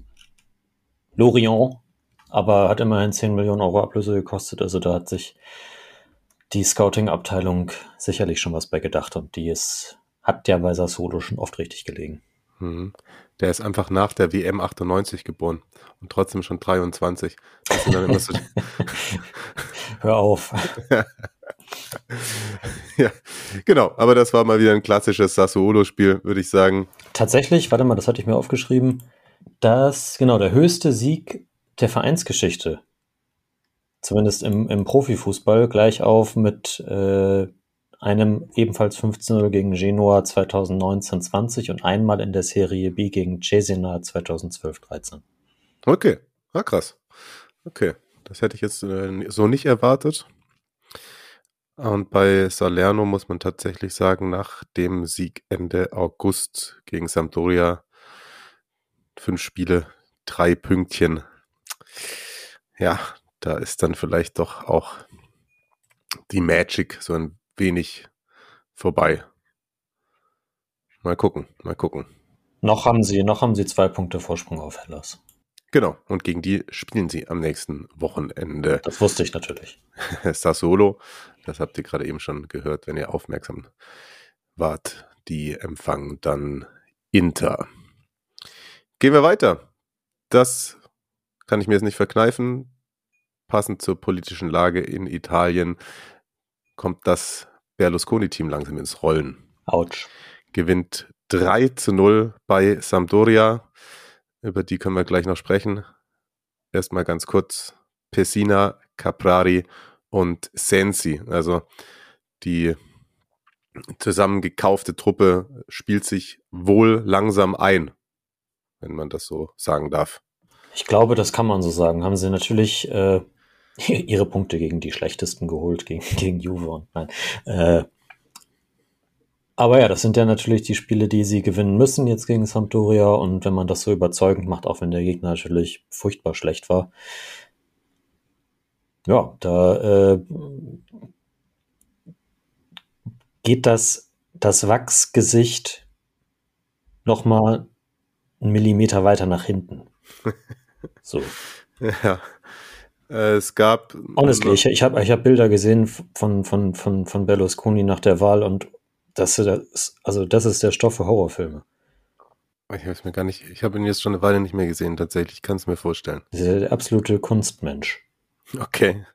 Lorient, 1.16 1.76
aber 2.30 2.70
hat 2.70 2.80
immerhin 2.80 3.12
10 3.12 3.34
Millionen 3.34 3.62
Euro 3.62 3.82
Ablöse 3.82 4.14
gekostet. 4.14 4.62
Also 4.62 4.80
da 4.80 4.94
hat 4.94 5.10
sich 5.10 5.36
die 6.54 6.64
Scouting-Abteilung 6.64 7.72
sicherlich 7.98 8.40
schon 8.40 8.54
was 8.54 8.68
bei 8.68 8.80
gedacht 8.80 9.16
und 9.16 9.36
die 9.36 9.50
ist, 9.50 9.98
hat 10.22 10.48
ja 10.48 10.58
bei 10.58 10.74
Sassuolo 10.74 11.20
schon 11.20 11.40
oft 11.40 11.58
richtig 11.58 11.86
gelegen. 11.86 12.22
Mhm. 12.60 12.94
Der 13.39 13.52
ist 13.52 13.62
einfach 13.62 13.89
nach 13.89 14.13
der 14.13 14.34
WM 14.34 14.60
98 14.60 15.23
geboren 15.23 15.62
und 16.02 16.12
trotzdem 16.12 16.41
schon 16.43 16.60
23. 16.60 17.36
Das 17.67 17.84
sind 17.84 17.93
dann 17.93 18.06
immer 18.06 18.19
so, 18.19 18.34
Hör 20.00 20.17
auf. 20.17 20.54
ja, 22.97 23.12
genau. 23.65 23.93
Aber 23.97 24.15
das 24.15 24.34
war 24.34 24.43
mal 24.43 24.60
wieder 24.60 24.73
ein 24.73 24.84
klassisches 24.84 25.36
Sassuolo-Spiel, 25.36 26.21
würde 26.23 26.41
ich 26.41 26.50
sagen. 26.50 26.88
Tatsächlich, 27.13 27.71
warte 27.71 27.84
mal, 27.84 27.95
das 27.95 28.08
hatte 28.08 28.21
ich 28.21 28.28
mir 28.28 28.36
aufgeschrieben, 28.36 29.04
das, 29.60 30.17
genau, 30.17 30.38
der 30.38 30.52
höchste 30.52 30.91
Sieg 30.91 31.45
der 31.80 31.89
Vereinsgeschichte. 31.89 32.82
Zumindest 34.02 34.43
im, 34.43 34.69
im 34.69 34.84
Profifußball, 34.84 35.67
gleich 35.67 36.02
auf 36.02 36.36
mit 36.36 36.80
äh, 36.82 37.47
einem 38.00 38.50
ebenfalls 38.56 38.98
15-0 38.98 39.50
gegen 39.50 39.72
Genua 39.72 40.20
2019-20 40.20 41.72
und 41.72 41.84
einmal 41.84 42.22
in 42.22 42.32
der 42.32 42.44
Serie 42.44 42.92
B 42.92 43.10
gegen 43.10 43.42
Cesena 43.42 43.98
2012-13. 43.98 45.22
Okay, 45.86 46.18
ah, 46.54 46.64
krass. 46.64 46.98
Okay, 47.66 47.94
das 48.24 48.42
hätte 48.42 48.56
ich 48.56 48.62
jetzt 48.62 48.84
äh, 48.84 49.26
so 49.30 49.48
nicht 49.48 49.66
erwartet. 49.66 50.28
Und 51.76 52.10
bei 52.10 52.50
Salerno 52.50 53.06
muss 53.06 53.30
man 53.30 53.40
tatsächlich 53.40 53.94
sagen, 53.94 54.32
nach 54.32 54.64
dem 54.76 55.06
Sieg 55.06 55.44
Ende 55.50 55.94
August 55.94 56.82
gegen 56.86 57.08
Sampdoria, 57.08 57.84
fünf 59.16 59.42
Spiele, 59.42 59.86
drei 60.26 60.56
Pünktchen. 60.56 61.24
Ja, 62.80 63.00
da 63.40 63.58
ist 63.58 63.84
dann 63.84 63.94
vielleicht 63.94 64.40
doch 64.40 64.64
auch 64.64 64.98
die 66.32 66.42
Magic 66.42 66.98
so 67.00 67.14
ein 67.14 67.38
wenig 67.58 68.08
vorbei. 68.74 69.24
Mal 71.04 71.15
gucken, 71.15 71.48
mal 71.63 71.76
gucken. 71.76 72.06
Noch 72.62 72.86
haben 72.86 73.04
sie, 73.04 73.24
noch 73.24 73.41
haben 73.41 73.56
sie 73.56 73.65
zwei 73.65 73.88
Punkte 73.88 74.20
Vorsprung 74.20 74.60
auf 74.60 74.78
Hellas. 74.80 75.24
Genau, 75.72 75.98
und 76.06 76.24
gegen 76.24 76.41
die 76.41 76.63
spielen 76.70 77.10
sie 77.10 77.28
am 77.28 77.39
nächsten 77.39 77.88
Wochenende. 77.93 78.80
Das 78.84 79.02
wusste 79.02 79.24
ich 79.24 79.34
natürlich. 79.34 79.82
Sassuolo, 80.24 81.00
das 81.46 81.60
habt 81.60 81.78
ihr 81.78 81.84
gerade 81.84 82.06
eben 82.06 82.20
schon 82.20 82.48
gehört, 82.48 82.88
wenn 82.88 82.98
ihr 82.98 83.13
aufmerksam 83.13 83.67
wart. 84.56 85.10
Die 85.28 85.54
empfangen 85.54 86.20
dann 86.22 86.65
Inter. 87.12 87.67
Gehen 89.00 89.13
wir 89.13 89.24
weiter. 89.24 89.74
Das 90.30 90.78
kann 91.48 91.60
ich 91.60 91.67
mir 91.67 91.74
jetzt 91.74 91.84
nicht 91.84 91.98
verkneifen. 91.98 92.72
Passend 93.48 93.82
zur 93.82 94.00
politischen 94.00 94.50
Lage 94.50 94.80
in 94.80 95.06
Italien 95.06 95.78
kommt 96.78 97.06
das 97.06 97.48
Berlusconi-Team 97.76 98.48
langsam 98.48 98.78
ins 98.78 99.04
Rollen. 99.04 99.38
Autsch. 99.66 100.08
Gewinnt 100.54 101.10
3 101.30 101.70
zu 101.70 101.92
0 101.92 102.34
bei 102.48 102.80
Sampdoria. 102.80 103.70
Über 104.42 104.63
die 104.63 104.78
können 104.78 104.96
wir 104.96 105.04
gleich 105.04 105.26
noch 105.26 105.36
sprechen. 105.36 105.84
Erstmal 106.72 107.04
ganz 107.04 107.26
kurz. 107.26 107.74
Pessina, 108.12 108.80
Caprari 108.96 109.66
und 110.10 110.50
Sensi. 110.54 111.22
Also 111.28 111.63
die 112.44 112.76
zusammengekaufte 114.00 114.96
Truppe 114.96 115.63
spielt 115.68 116.06
sich 116.06 116.40
wohl 116.52 117.04
langsam 117.06 117.56
ein, 117.56 117.92
wenn 118.80 118.96
man 118.96 119.10
das 119.10 119.26
so 119.26 119.50
sagen 119.58 119.92
darf. 119.92 120.22
Ich 120.74 120.86
glaube, 120.86 121.16
das 121.16 121.34
kann 121.34 121.46
man 121.46 121.62
so 121.62 121.70
sagen. 121.70 122.04
Haben 122.04 122.18
sie 122.18 122.30
natürlich 122.30 122.90
äh, 122.90 123.22
ihre 123.88 124.26
Punkte 124.26 124.58
gegen 124.58 124.80
die 124.80 124.92
schlechtesten 124.92 125.48
geholt, 125.48 125.86
gegen, 125.86 126.04
gegen 126.18 126.40
Juve 126.40 126.70
und 126.70 126.88
nein. 126.94 127.08
Äh, 127.46 127.84
aber 129.56 129.80
ja, 129.80 129.88
das 129.88 130.04
sind 130.04 130.16
ja 130.18 130.26
natürlich 130.26 130.62
die 130.62 130.76
Spiele, 130.76 131.08
die 131.08 131.24
sie 131.24 131.42
gewinnen 131.42 131.78
müssen 131.78 132.06
jetzt 132.06 132.28
gegen 132.28 132.46
Sampdoria. 132.46 133.08
Und 133.08 133.44
wenn 133.44 133.56
man 133.56 133.66
das 133.66 133.82
so 133.82 133.92
überzeugend 133.92 134.48
macht, 134.48 134.68
auch 134.68 134.82
wenn 134.82 134.92
der 134.92 135.02
Gegner 135.02 135.30
natürlich 135.30 135.84
furchtbar 135.90 136.36
schlecht 136.36 136.70
war, 136.70 136.92
ja, 139.08 139.36
da 139.40 140.13
äh, 140.13 140.20
geht 143.42 143.66
das, 143.66 144.12
das 144.34 144.68
Wachsgesicht 144.68 145.88
nochmal 147.04 147.66
einen 148.40 148.52
Millimeter 148.52 149.04
weiter 149.04 149.26
nach 149.26 149.44
hinten. 149.44 149.84
So. 151.02 151.22
Ja. 151.80 152.22
Äh, 153.10 153.36
Es 153.36 153.56
gab. 153.56 153.96
Honestly, 154.15 154.54
ich, 154.54 154.65
ich 154.65 154.84
habe 154.84 155.02
ich 155.02 155.12
hab 155.12 155.24
Bilder 155.24 155.50
gesehen 155.50 155.88
von, 155.88 156.43
von, 156.43 156.74
von, 156.74 157.06
von 157.06 157.26
Berlusconi 157.26 157.84
nach 157.84 158.00
der 158.00 158.20
Wahl 158.20 158.43
und 158.43 158.67
das 159.13 159.39
ist, 159.39 159.96
also 160.04 160.26
das 160.26 160.46
ist 160.46 160.62
der 160.63 160.72
Stoff 160.72 160.96
für 160.96 161.06
Horrorfilme. 161.06 161.63
Ich 162.74 162.82
habe 162.82 162.91
es 162.91 163.04
mir 163.06 163.13
gar 163.13 163.24
nicht. 163.24 163.43
Ich 163.50 163.63
habe 163.63 163.78
ihn 163.78 163.86
jetzt 163.86 164.02
schon 164.02 164.13
eine 164.13 164.22
Weile 164.22 164.41
nicht 164.41 164.54
mehr 164.54 164.67
gesehen. 164.67 164.98
Tatsächlich 164.98 165.41
kann 165.41 165.56
es 165.56 165.67
mir 165.67 165.78
vorstellen. 165.78 166.22
Das 166.32 166.41
ist 166.41 166.62
der 166.62 166.72
absolute 166.72 167.17
Kunstmensch. 167.20 168.04
Okay. 168.60 169.06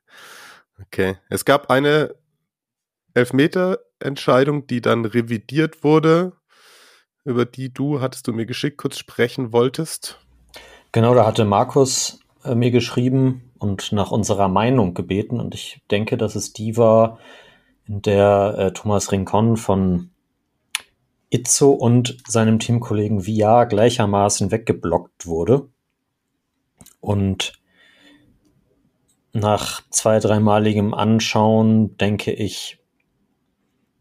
Okay. 0.81 1.16
Es 1.28 1.44
gab 1.44 1.70
eine 1.70 2.14
Elfmeter-Entscheidung, 3.14 4.66
die 4.66 4.81
dann 4.81 5.05
revidiert 5.05 5.85
wurde, 5.85 6.33
über 7.24 7.44
die 7.44 7.72
du, 7.72 8.00
hattest 8.00 8.26
du 8.26 8.33
mir 8.33 8.46
geschickt, 8.46 8.78
kurz 8.78 8.98
sprechen 8.98 9.52
wolltest. 9.52 10.18
Genau, 10.92 11.14
da 11.14 11.26
hatte 11.26 11.44
Markus 11.44 12.20
äh, 12.44 12.55
mir 12.55 12.70
geschrieben 12.70 13.52
und 13.62 13.92
nach 13.92 14.11
unserer 14.11 14.48
Meinung 14.48 14.94
gebeten 14.94 15.40
und 15.40 15.55
ich 15.55 15.81
denke, 15.90 16.16
dass 16.16 16.35
es 16.35 16.53
die 16.53 16.77
war, 16.77 17.18
in 17.87 18.03
der 18.03 18.55
äh, 18.59 18.72
Thomas 18.72 19.12
Rincon 19.12 19.57
von 19.57 20.11
Itzo 21.31 21.70
und 21.70 22.18
seinem 22.27 22.59
Teamkollegen 22.59 23.27
Villar 23.27 23.66
gleichermaßen 23.66 24.51
weggeblockt 24.51 25.27
wurde. 25.27 25.68
Und 27.01 27.55
nach 29.33 29.81
zwei, 29.90 30.18
dreimaligem 30.18 30.92
Anschauen 30.92 31.96
denke 31.96 32.33
ich, 32.33 32.79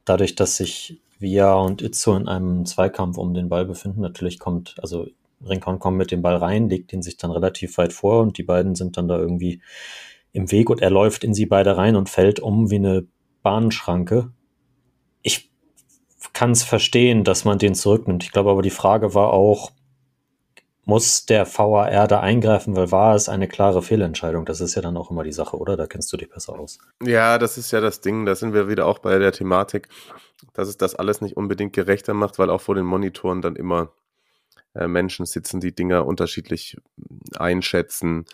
dadurch, 0.03 0.35
dass 0.35 0.57
sich 0.57 1.01
Villar 1.19 1.63
und 1.63 1.81
Itzo 1.81 2.15
in 2.15 2.27
einem 2.27 2.65
Zweikampf 2.65 3.17
um 3.17 3.33
den 3.33 3.47
Ball 3.47 3.65
befinden, 3.65 4.01
natürlich 4.01 4.39
kommt, 4.39 4.75
also 4.81 5.07
Rincon 5.47 5.79
kommt 5.79 5.97
mit 5.97 6.11
dem 6.11 6.21
Ball 6.21 6.35
rein, 6.35 6.69
legt 6.69 6.93
ihn 6.93 7.01
sich 7.01 7.17
dann 7.17 7.31
relativ 7.31 7.77
weit 7.77 7.93
vor 7.93 8.21
und 8.21 8.37
die 8.37 8.43
beiden 8.43 8.75
sind 8.75 8.97
dann 8.97 9.07
da 9.07 9.17
irgendwie 9.17 9.61
im 10.33 10.51
Weg 10.51 10.69
und 10.69 10.81
er 10.81 10.89
läuft 10.89 11.23
in 11.23 11.33
sie 11.33 11.45
beide 11.45 11.77
rein 11.77 11.95
und 11.95 12.09
fällt 12.09 12.39
um 12.39 12.69
wie 12.71 12.75
eine 12.75 13.07
Bahnschranke. 13.43 14.31
Ich 15.21 15.51
kann 16.33 16.51
es 16.51 16.63
verstehen, 16.63 17.23
dass 17.23 17.45
man 17.45 17.57
den 17.57 17.75
zurücknimmt. 17.75 18.23
Ich 18.23 18.31
glaube 18.31 18.51
aber, 18.51 18.61
die 18.61 18.69
Frage 18.69 19.13
war 19.13 19.33
auch, 19.33 19.71
muss 20.83 21.25
der 21.25 21.45
VAR 21.45 22.07
da 22.07 22.19
eingreifen, 22.21 22.75
weil 22.75 22.91
war 22.91 23.15
es 23.15 23.29
eine 23.29 23.47
klare 23.47 23.81
Fehlentscheidung? 23.81 24.45
Das 24.45 24.61
ist 24.61 24.75
ja 24.75 24.81
dann 24.81 24.97
auch 24.97 25.11
immer 25.11 25.23
die 25.23 25.31
Sache, 25.31 25.57
oder? 25.57 25.77
Da 25.77 25.85
kennst 25.85 26.11
du 26.11 26.17
dich 26.17 26.29
besser 26.29 26.57
aus. 26.57 26.79
Ja, 27.03 27.37
das 27.37 27.57
ist 27.57 27.71
ja 27.71 27.81
das 27.81 28.01
Ding. 28.01 28.25
Da 28.25 28.35
sind 28.35 28.53
wir 28.53 28.67
wieder 28.67 28.87
auch 28.87 28.99
bei 28.99 29.17
der 29.19 29.31
Thematik, 29.31 29.89
dass 30.53 30.67
es 30.67 30.77
das 30.77 30.95
alles 30.95 31.21
nicht 31.21 31.37
unbedingt 31.37 31.73
gerechter 31.73 32.13
macht, 32.13 32.39
weil 32.39 32.49
auch 32.49 32.61
vor 32.61 32.75
den 32.75 32.85
Monitoren 32.85 33.41
dann 33.41 33.55
immer 33.55 33.91
äh, 34.73 34.87
Menschen 34.87 35.25
sitzen, 35.25 35.59
die 35.59 35.75
Dinger 35.75 36.05
unterschiedlich 36.05 36.77
einschätzen. 37.37 38.25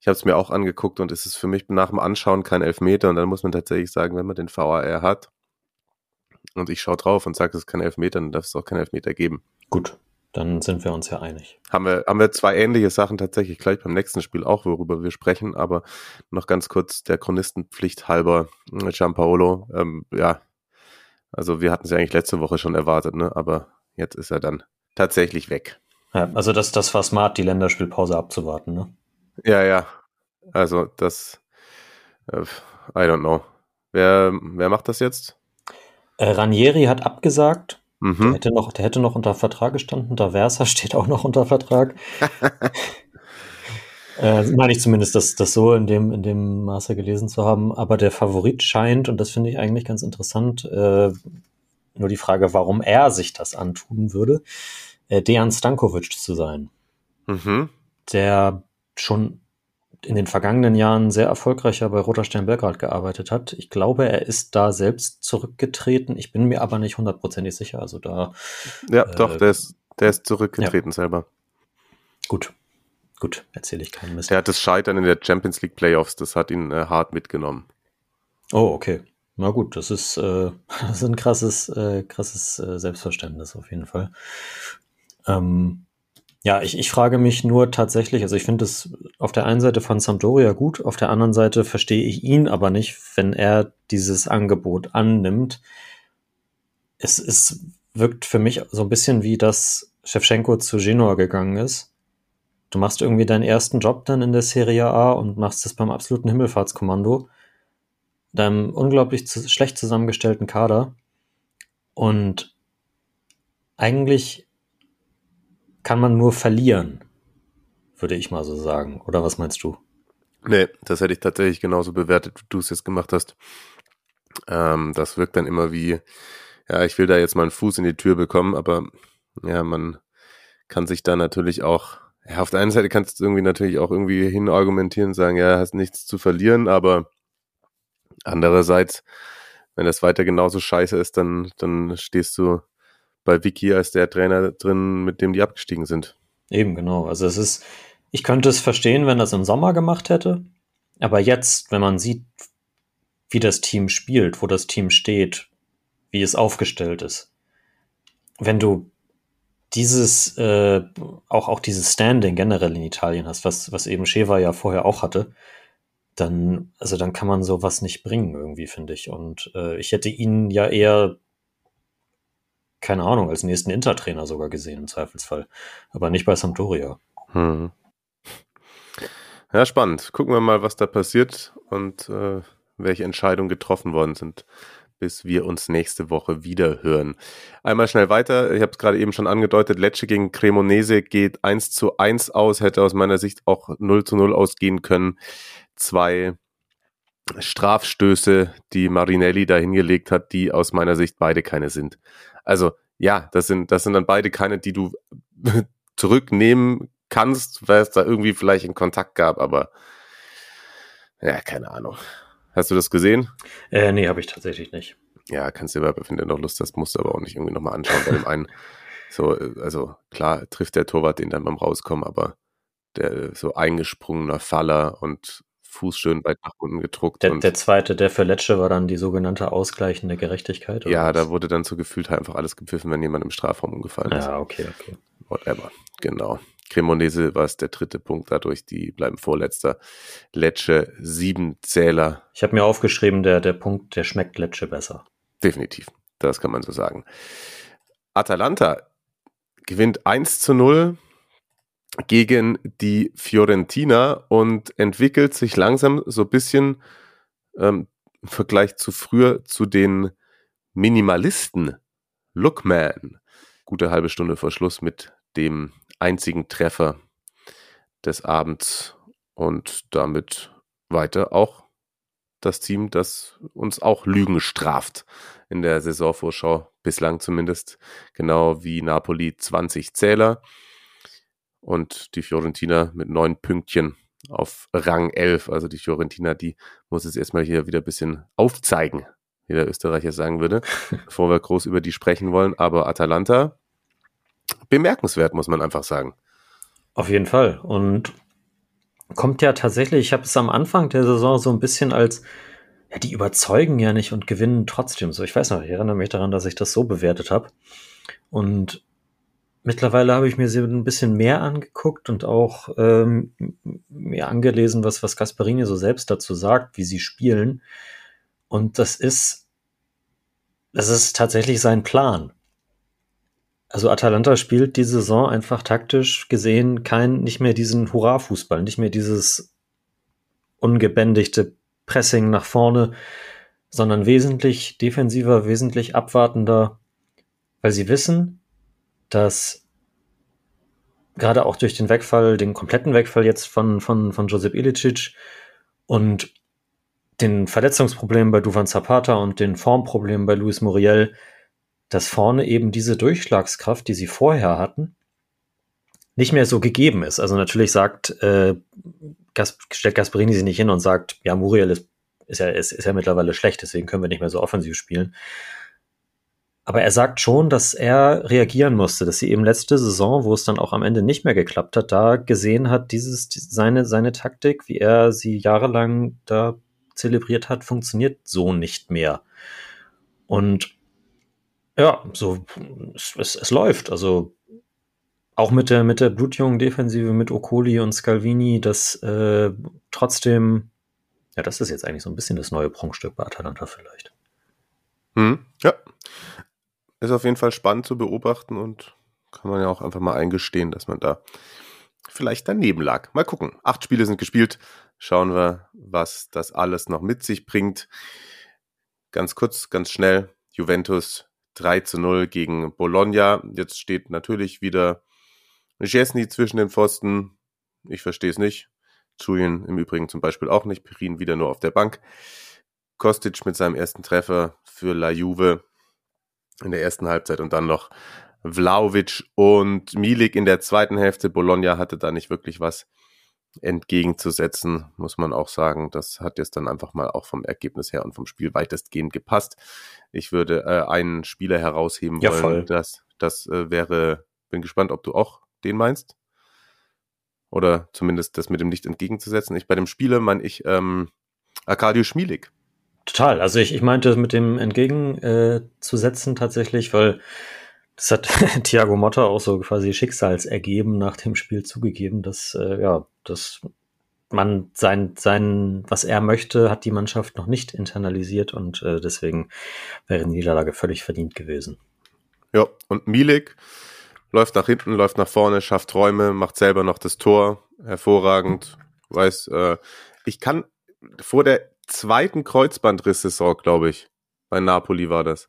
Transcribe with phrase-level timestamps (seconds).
[0.00, 2.62] Ich habe es mir auch angeguckt und es ist für mich nach dem Anschauen kein
[2.62, 3.10] Elfmeter.
[3.10, 5.30] Und dann muss man tatsächlich sagen, wenn man den VAR hat
[6.54, 8.78] und ich schaue drauf und sage, es ist kein Elfmeter, dann darf es auch kein
[8.78, 9.42] Elfmeter geben.
[9.70, 9.98] Gut,
[10.32, 11.60] dann sind wir uns ja einig.
[11.70, 15.10] Haben wir, haben wir zwei ähnliche Sachen tatsächlich gleich beim nächsten Spiel auch, worüber wir
[15.10, 15.82] sprechen, aber
[16.30, 20.42] noch ganz kurz der Chronistenpflicht halber, Gianpaolo, ähm, ja,
[21.32, 23.34] also wir hatten es ja eigentlich letzte Woche schon erwartet, ne?
[23.34, 24.62] aber jetzt ist er dann
[24.94, 25.80] tatsächlich weg.
[26.14, 28.88] Ja, also das, das war smart, die Länderspielpause abzuwarten, ne?
[29.44, 29.86] Ja, ja.
[30.52, 31.40] Also das,
[32.30, 33.40] äh, I don't know.
[33.92, 35.36] Wer, wer macht das jetzt?
[36.18, 37.80] Äh, Ranieri hat abgesagt.
[38.00, 38.32] Der, Mhm.
[38.34, 40.14] hätte noch, der hätte noch unter Vertrag gestanden.
[40.14, 41.94] Da Versa steht auch noch unter Vertrag.
[44.20, 47.74] äh, meine ich zumindest, das, das so in dem, in dem Maße gelesen zu haben.
[47.74, 51.12] Aber der Favorit scheint, und das finde ich eigentlich ganz interessant, äh,
[51.96, 54.42] nur die Frage, warum er sich das antun würde,
[55.10, 56.70] Dejan Stankovic zu sein.
[57.26, 57.70] Mhm.
[58.12, 58.62] der
[58.96, 59.40] schon
[60.04, 63.54] in den vergangenen Jahren sehr erfolgreicher bei Roter Stern Belgrad gearbeitet hat.
[63.54, 66.18] Ich glaube, er ist da selbst zurückgetreten.
[66.18, 67.80] Ich bin mir aber nicht hundertprozentig sicher.
[67.80, 68.32] Also da,
[68.90, 71.24] Ja, Äh, doch, der ist, der ist zurückgetreten selber.
[72.28, 72.52] gut,
[73.20, 74.28] gut, erzähle ich keinen Mist.
[74.28, 77.64] Der hat das Scheitern in der Champions League Playoffs, das hat ihn äh, hart mitgenommen.
[78.52, 79.00] Oh, okay.
[79.36, 80.50] Na gut, das ist, äh,
[80.82, 84.12] das ist ein krasses, äh, krasses äh, Selbstverständnis auf jeden Fall.
[85.26, 85.86] Ähm,
[86.42, 89.80] ja, ich, ich frage mich nur tatsächlich, also ich finde es auf der einen Seite
[89.80, 94.28] von Sampdoria gut, auf der anderen Seite verstehe ich ihn aber nicht, wenn er dieses
[94.28, 95.62] Angebot annimmt.
[96.98, 101.92] Es, es wirkt für mich so ein bisschen wie, dass Shevchenko zu Genoa gegangen ist.
[102.68, 105.90] Du machst irgendwie deinen ersten Job dann in der Serie A und machst es beim
[105.90, 107.28] absoluten Himmelfahrtskommando
[108.34, 110.94] deinem unglaublich zu, schlecht zusammengestellten Kader.
[111.94, 112.54] Und
[113.76, 114.46] eigentlich
[115.84, 117.04] kann man nur verlieren,
[117.96, 119.00] würde ich mal so sagen.
[119.06, 119.76] Oder was meinst du?
[120.46, 123.36] Nee, das hätte ich tatsächlich genauso bewertet, wie du es jetzt gemacht hast.
[124.48, 126.00] Ähm, das wirkt dann immer wie,
[126.68, 128.84] ja, ich will da jetzt mal einen Fuß in die Tür bekommen, aber
[129.42, 129.98] ja, man
[130.68, 133.90] kann sich da natürlich auch, ja, auf der einen Seite kannst du irgendwie natürlich auch
[133.90, 137.10] irgendwie hinargumentieren und sagen, ja, hast nichts zu verlieren, aber
[138.24, 139.04] andererseits,
[139.76, 142.60] wenn das weiter genauso scheiße ist, dann, dann stehst du
[143.24, 146.16] bei Vicky als der Trainer drin, mit dem die abgestiegen sind.
[146.50, 147.06] Eben, genau.
[147.06, 147.64] Also es ist,
[148.10, 150.44] ich könnte es verstehen, wenn das im Sommer gemacht hätte.
[151.00, 152.24] Aber jetzt, wenn man sieht,
[153.30, 155.48] wie das Team spielt, wo das Team steht,
[156.10, 157.32] wie es aufgestellt ist,
[158.38, 158.90] wenn du
[159.74, 160.82] dieses, äh,
[161.28, 165.02] auch, auch dieses Standing generell in Italien hast, was, was eben Sheva ja vorher auch
[165.02, 165.32] hatte,
[166.14, 169.10] dann, also dann kann man sowas nicht bringen, irgendwie, finde ich.
[169.10, 171.16] Und äh, ich hätte ihn ja eher,
[172.84, 175.48] keine Ahnung, als nächsten Intertrainer sogar gesehen, im Zweifelsfall.
[175.90, 176.98] Aber nicht bei Sampdoria.
[177.32, 177.72] Hm.
[179.52, 180.12] Ja, spannend.
[180.12, 182.42] Gucken wir mal, was da passiert und äh,
[182.76, 184.44] welche Entscheidungen getroffen worden sind,
[184.98, 187.16] bis wir uns nächste Woche wieder hören.
[187.62, 188.52] Einmal schnell weiter.
[188.52, 189.78] Ich habe es gerade eben schon angedeutet.
[189.78, 194.16] Lecce gegen Cremonese geht 1 zu 1 aus, hätte aus meiner Sicht auch 0 zu
[194.16, 195.18] 0 ausgehen können.
[195.74, 196.34] Zwei
[197.38, 201.98] Strafstöße, die Marinelli da hingelegt hat, die aus meiner Sicht beide keine sind.
[202.44, 204.92] Also ja, das sind, das sind dann beide keine, die du
[205.96, 209.70] zurücknehmen kannst, weil es da irgendwie vielleicht einen Kontakt gab, aber
[211.20, 211.96] ja, keine Ahnung.
[212.52, 213.28] Hast du das gesehen?
[213.70, 214.96] Äh, nee, habe ich tatsächlich nicht.
[215.28, 217.52] Ja, kannst du aber, wenn du noch Lust hast, musst du aber auch nicht irgendwie
[217.52, 218.46] nochmal anschauen bei dem einen.
[219.10, 219.28] So,
[219.60, 222.36] also klar trifft der Torwart den dann beim Rauskommen, aber
[222.96, 225.44] der so eingesprungener Faller und
[225.74, 227.22] Fuß schön weit nach unten gedruckt.
[227.22, 230.84] Der, der zweite, der für Lecce war dann die sogenannte ausgleichende Gerechtigkeit.
[230.86, 231.28] ja, oder da was?
[231.30, 234.26] wurde dann so gefühlt halt einfach alles gepfiffen, wenn jemand im Strafraum umgefallen ist.
[234.26, 234.96] Ja, okay, okay.
[235.28, 235.70] Whatever.
[236.00, 236.38] Genau.
[236.70, 239.78] Cremonese war es der dritte Punkt dadurch, die bleiben vorletzter.
[240.32, 245.04] Lecce sieben Zähler, Ich habe mir aufgeschrieben, der, der Punkt, der schmeckt Lecce besser.
[245.42, 245.86] definitiv.
[246.20, 247.04] Das kann man so sagen.
[248.14, 248.82] Atalanta
[249.66, 250.96] gewinnt 1 zu 0
[252.06, 256.82] gegen die Fiorentina und entwickelt sich langsam so ein bisschen
[257.58, 257.88] ähm,
[258.22, 260.10] im Vergleich zu früher zu den
[260.72, 261.76] Minimalisten.
[262.32, 263.18] Lookman.
[263.64, 267.00] Gute halbe Stunde vor Schluss mit dem einzigen Treffer
[268.04, 268.96] des Abends
[269.34, 270.52] und damit
[270.88, 271.64] weiter auch
[272.40, 275.06] das Team, das uns auch Lügen straft
[275.48, 277.78] in der Saisonvorschau, bislang zumindest,
[278.12, 280.42] genau wie Napoli 20 Zähler
[281.64, 283.96] und die Fiorentina mit neun Pünktchen
[284.28, 285.48] auf Rang 11.
[285.48, 286.56] Also die Fiorentina, die
[286.90, 289.06] muss es erstmal hier wieder ein bisschen aufzeigen,
[289.46, 290.60] wie der Österreicher sagen würde,
[291.06, 292.54] bevor wir groß über die sprechen wollen.
[292.58, 293.56] Aber Atalanta,
[294.68, 296.14] bemerkenswert, muss man einfach sagen.
[296.92, 297.58] Auf jeden Fall.
[297.62, 298.12] Und
[299.14, 302.22] kommt ja tatsächlich, ich habe es am Anfang der Saison so ein bisschen als,
[302.90, 305.22] ja, die überzeugen ja nicht und gewinnen trotzdem so.
[305.22, 307.48] Ich weiß noch, ich erinnere mich daran, dass ich das so bewertet habe.
[308.30, 308.84] Und
[309.64, 313.34] mittlerweile habe ich mir sie ein bisschen mehr angeguckt und auch ähm,
[313.88, 317.62] mir angelesen, was, was Gasparini so selbst dazu sagt, wie sie spielen.
[318.46, 319.48] Und das ist,
[320.72, 322.32] das ist tatsächlich sein Plan.
[323.68, 328.90] Also Atalanta spielt die Saison einfach taktisch gesehen kein, nicht mehr diesen Hurra-Fußball, nicht mehr
[328.90, 329.52] dieses
[330.60, 332.92] ungebändigte Pressing nach vorne,
[333.70, 336.78] sondern wesentlich defensiver, wesentlich abwartender,
[337.62, 338.43] weil sie wissen,
[339.10, 339.64] dass
[341.16, 345.14] gerade auch durch den Wegfall, den kompletten Wegfall jetzt von, von, von Josep Ilicic
[345.86, 346.32] und
[347.20, 351.14] den Verletzungsproblemen bei Duvan Zapata und den Formproblemen bei Luis Muriel,
[351.88, 354.96] dass vorne eben diese Durchschlagskraft, die sie vorher hatten,
[356.16, 357.20] nicht mehr so gegeben ist.
[357.20, 358.54] Also natürlich sagt, äh,
[359.34, 361.88] Gas, stellt Gasperini sich nicht hin und sagt, ja, Muriel ist,
[362.26, 365.14] ist, ja, ist, ist ja mittlerweile schlecht, deswegen können wir nicht mehr so offensiv spielen.
[366.66, 370.44] Aber er sagt schon, dass er reagieren musste, dass sie eben letzte Saison, wo es
[370.44, 374.66] dann auch am Ende nicht mehr geklappt hat, da gesehen hat, dieses, seine, seine Taktik,
[374.66, 376.56] wie er sie jahrelang da
[376.94, 379.22] zelebriert hat, funktioniert so nicht mehr.
[380.26, 380.74] Und
[381.76, 382.46] ja, so,
[382.94, 383.90] es, es, es läuft.
[383.90, 384.34] Also
[385.36, 389.50] auch mit der, mit der blutjungen Defensive mit Okoli und Scalvini, das äh,
[389.90, 390.70] trotzdem,
[391.36, 394.12] ja, das ist jetzt eigentlich so ein bisschen das neue Prunkstück bei Atalanta vielleicht.
[395.16, 395.74] Hm, ja.
[397.04, 398.96] Ist auf jeden Fall spannend zu beobachten und
[399.30, 401.22] kann man ja auch einfach mal eingestehen, dass man da
[402.08, 403.12] vielleicht daneben lag.
[403.12, 403.58] Mal gucken.
[403.62, 404.58] Acht Spiele sind gespielt.
[404.96, 407.88] Schauen wir, was das alles noch mit sich bringt.
[409.12, 410.34] Ganz kurz, ganz schnell.
[410.50, 413.42] Juventus 3 zu 0 gegen Bologna.
[413.52, 415.02] Jetzt steht natürlich wieder
[415.80, 417.36] Jesny zwischen den Pfosten.
[417.86, 418.70] Ich verstehe es nicht.
[419.20, 420.84] Julian im Übrigen zum Beispiel auch nicht.
[420.84, 422.00] Perin wieder nur auf der Bank.
[422.96, 425.64] Kostic mit seinem ersten Treffer für La Juve
[426.62, 427.90] in der ersten Halbzeit und dann noch
[428.44, 431.30] Vlaovic und Milik in der zweiten Hälfte.
[431.30, 432.86] Bologna hatte da nicht wirklich was
[433.62, 435.90] entgegenzusetzen, muss man auch sagen.
[435.90, 439.56] Das hat jetzt dann einfach mal auch vom Ergebnis her und vom Spiel weitestgehend gepasst.
[440.12, 442.40] Ich würde äh, einen Spieler herausheben ja, wollen.
[442.40, 442.64] Voll.
[442.64, 446.16] Das, das äh, wäre, bin gespannt, ob du auch den meinst.
[447.50, 449.56] Oder zumindest das mit dem nicht entgegenzusetzen.
[449.56, 451.10] Ich bei dem Spieler meine ich ähm,
[451.66, 452.50] Arkadiusz Milik.
[453.06, 453.40] Total.
[453.40, 457.20] Also ich, ich meinte mit dem entgegenzusetzen äh, tatsächlich, weil
[457.96, 458.26] das hat
[458.64, 463.60] Thiago Motta auch so quasi schicksalsergeben nach dem Spiel zugegeben, dass äh, ja, dass
[464.30, 469.48] man sein, sein, was er möchte, hat die Mannschaft noch nicht internalisiert und äh, deswegen
[470.06, 471.78] wäre die Niederlage völlig verdient gewesen.
[472.52, 473.54] Ja, und Milik
[474.32, 478.76] läuft nach hinten, läuft nach vorne, schafft Räume, macht selber noch das Tor, hervorragend.
[479.10, 479.76] Weiß, äh,
[480.24, 480.64] ich kann
[481.20, 484.08] vor der zweiten Kreuzbandriss-Saison, glaube ich,
[484.50, 485.48] bei Napoli war das.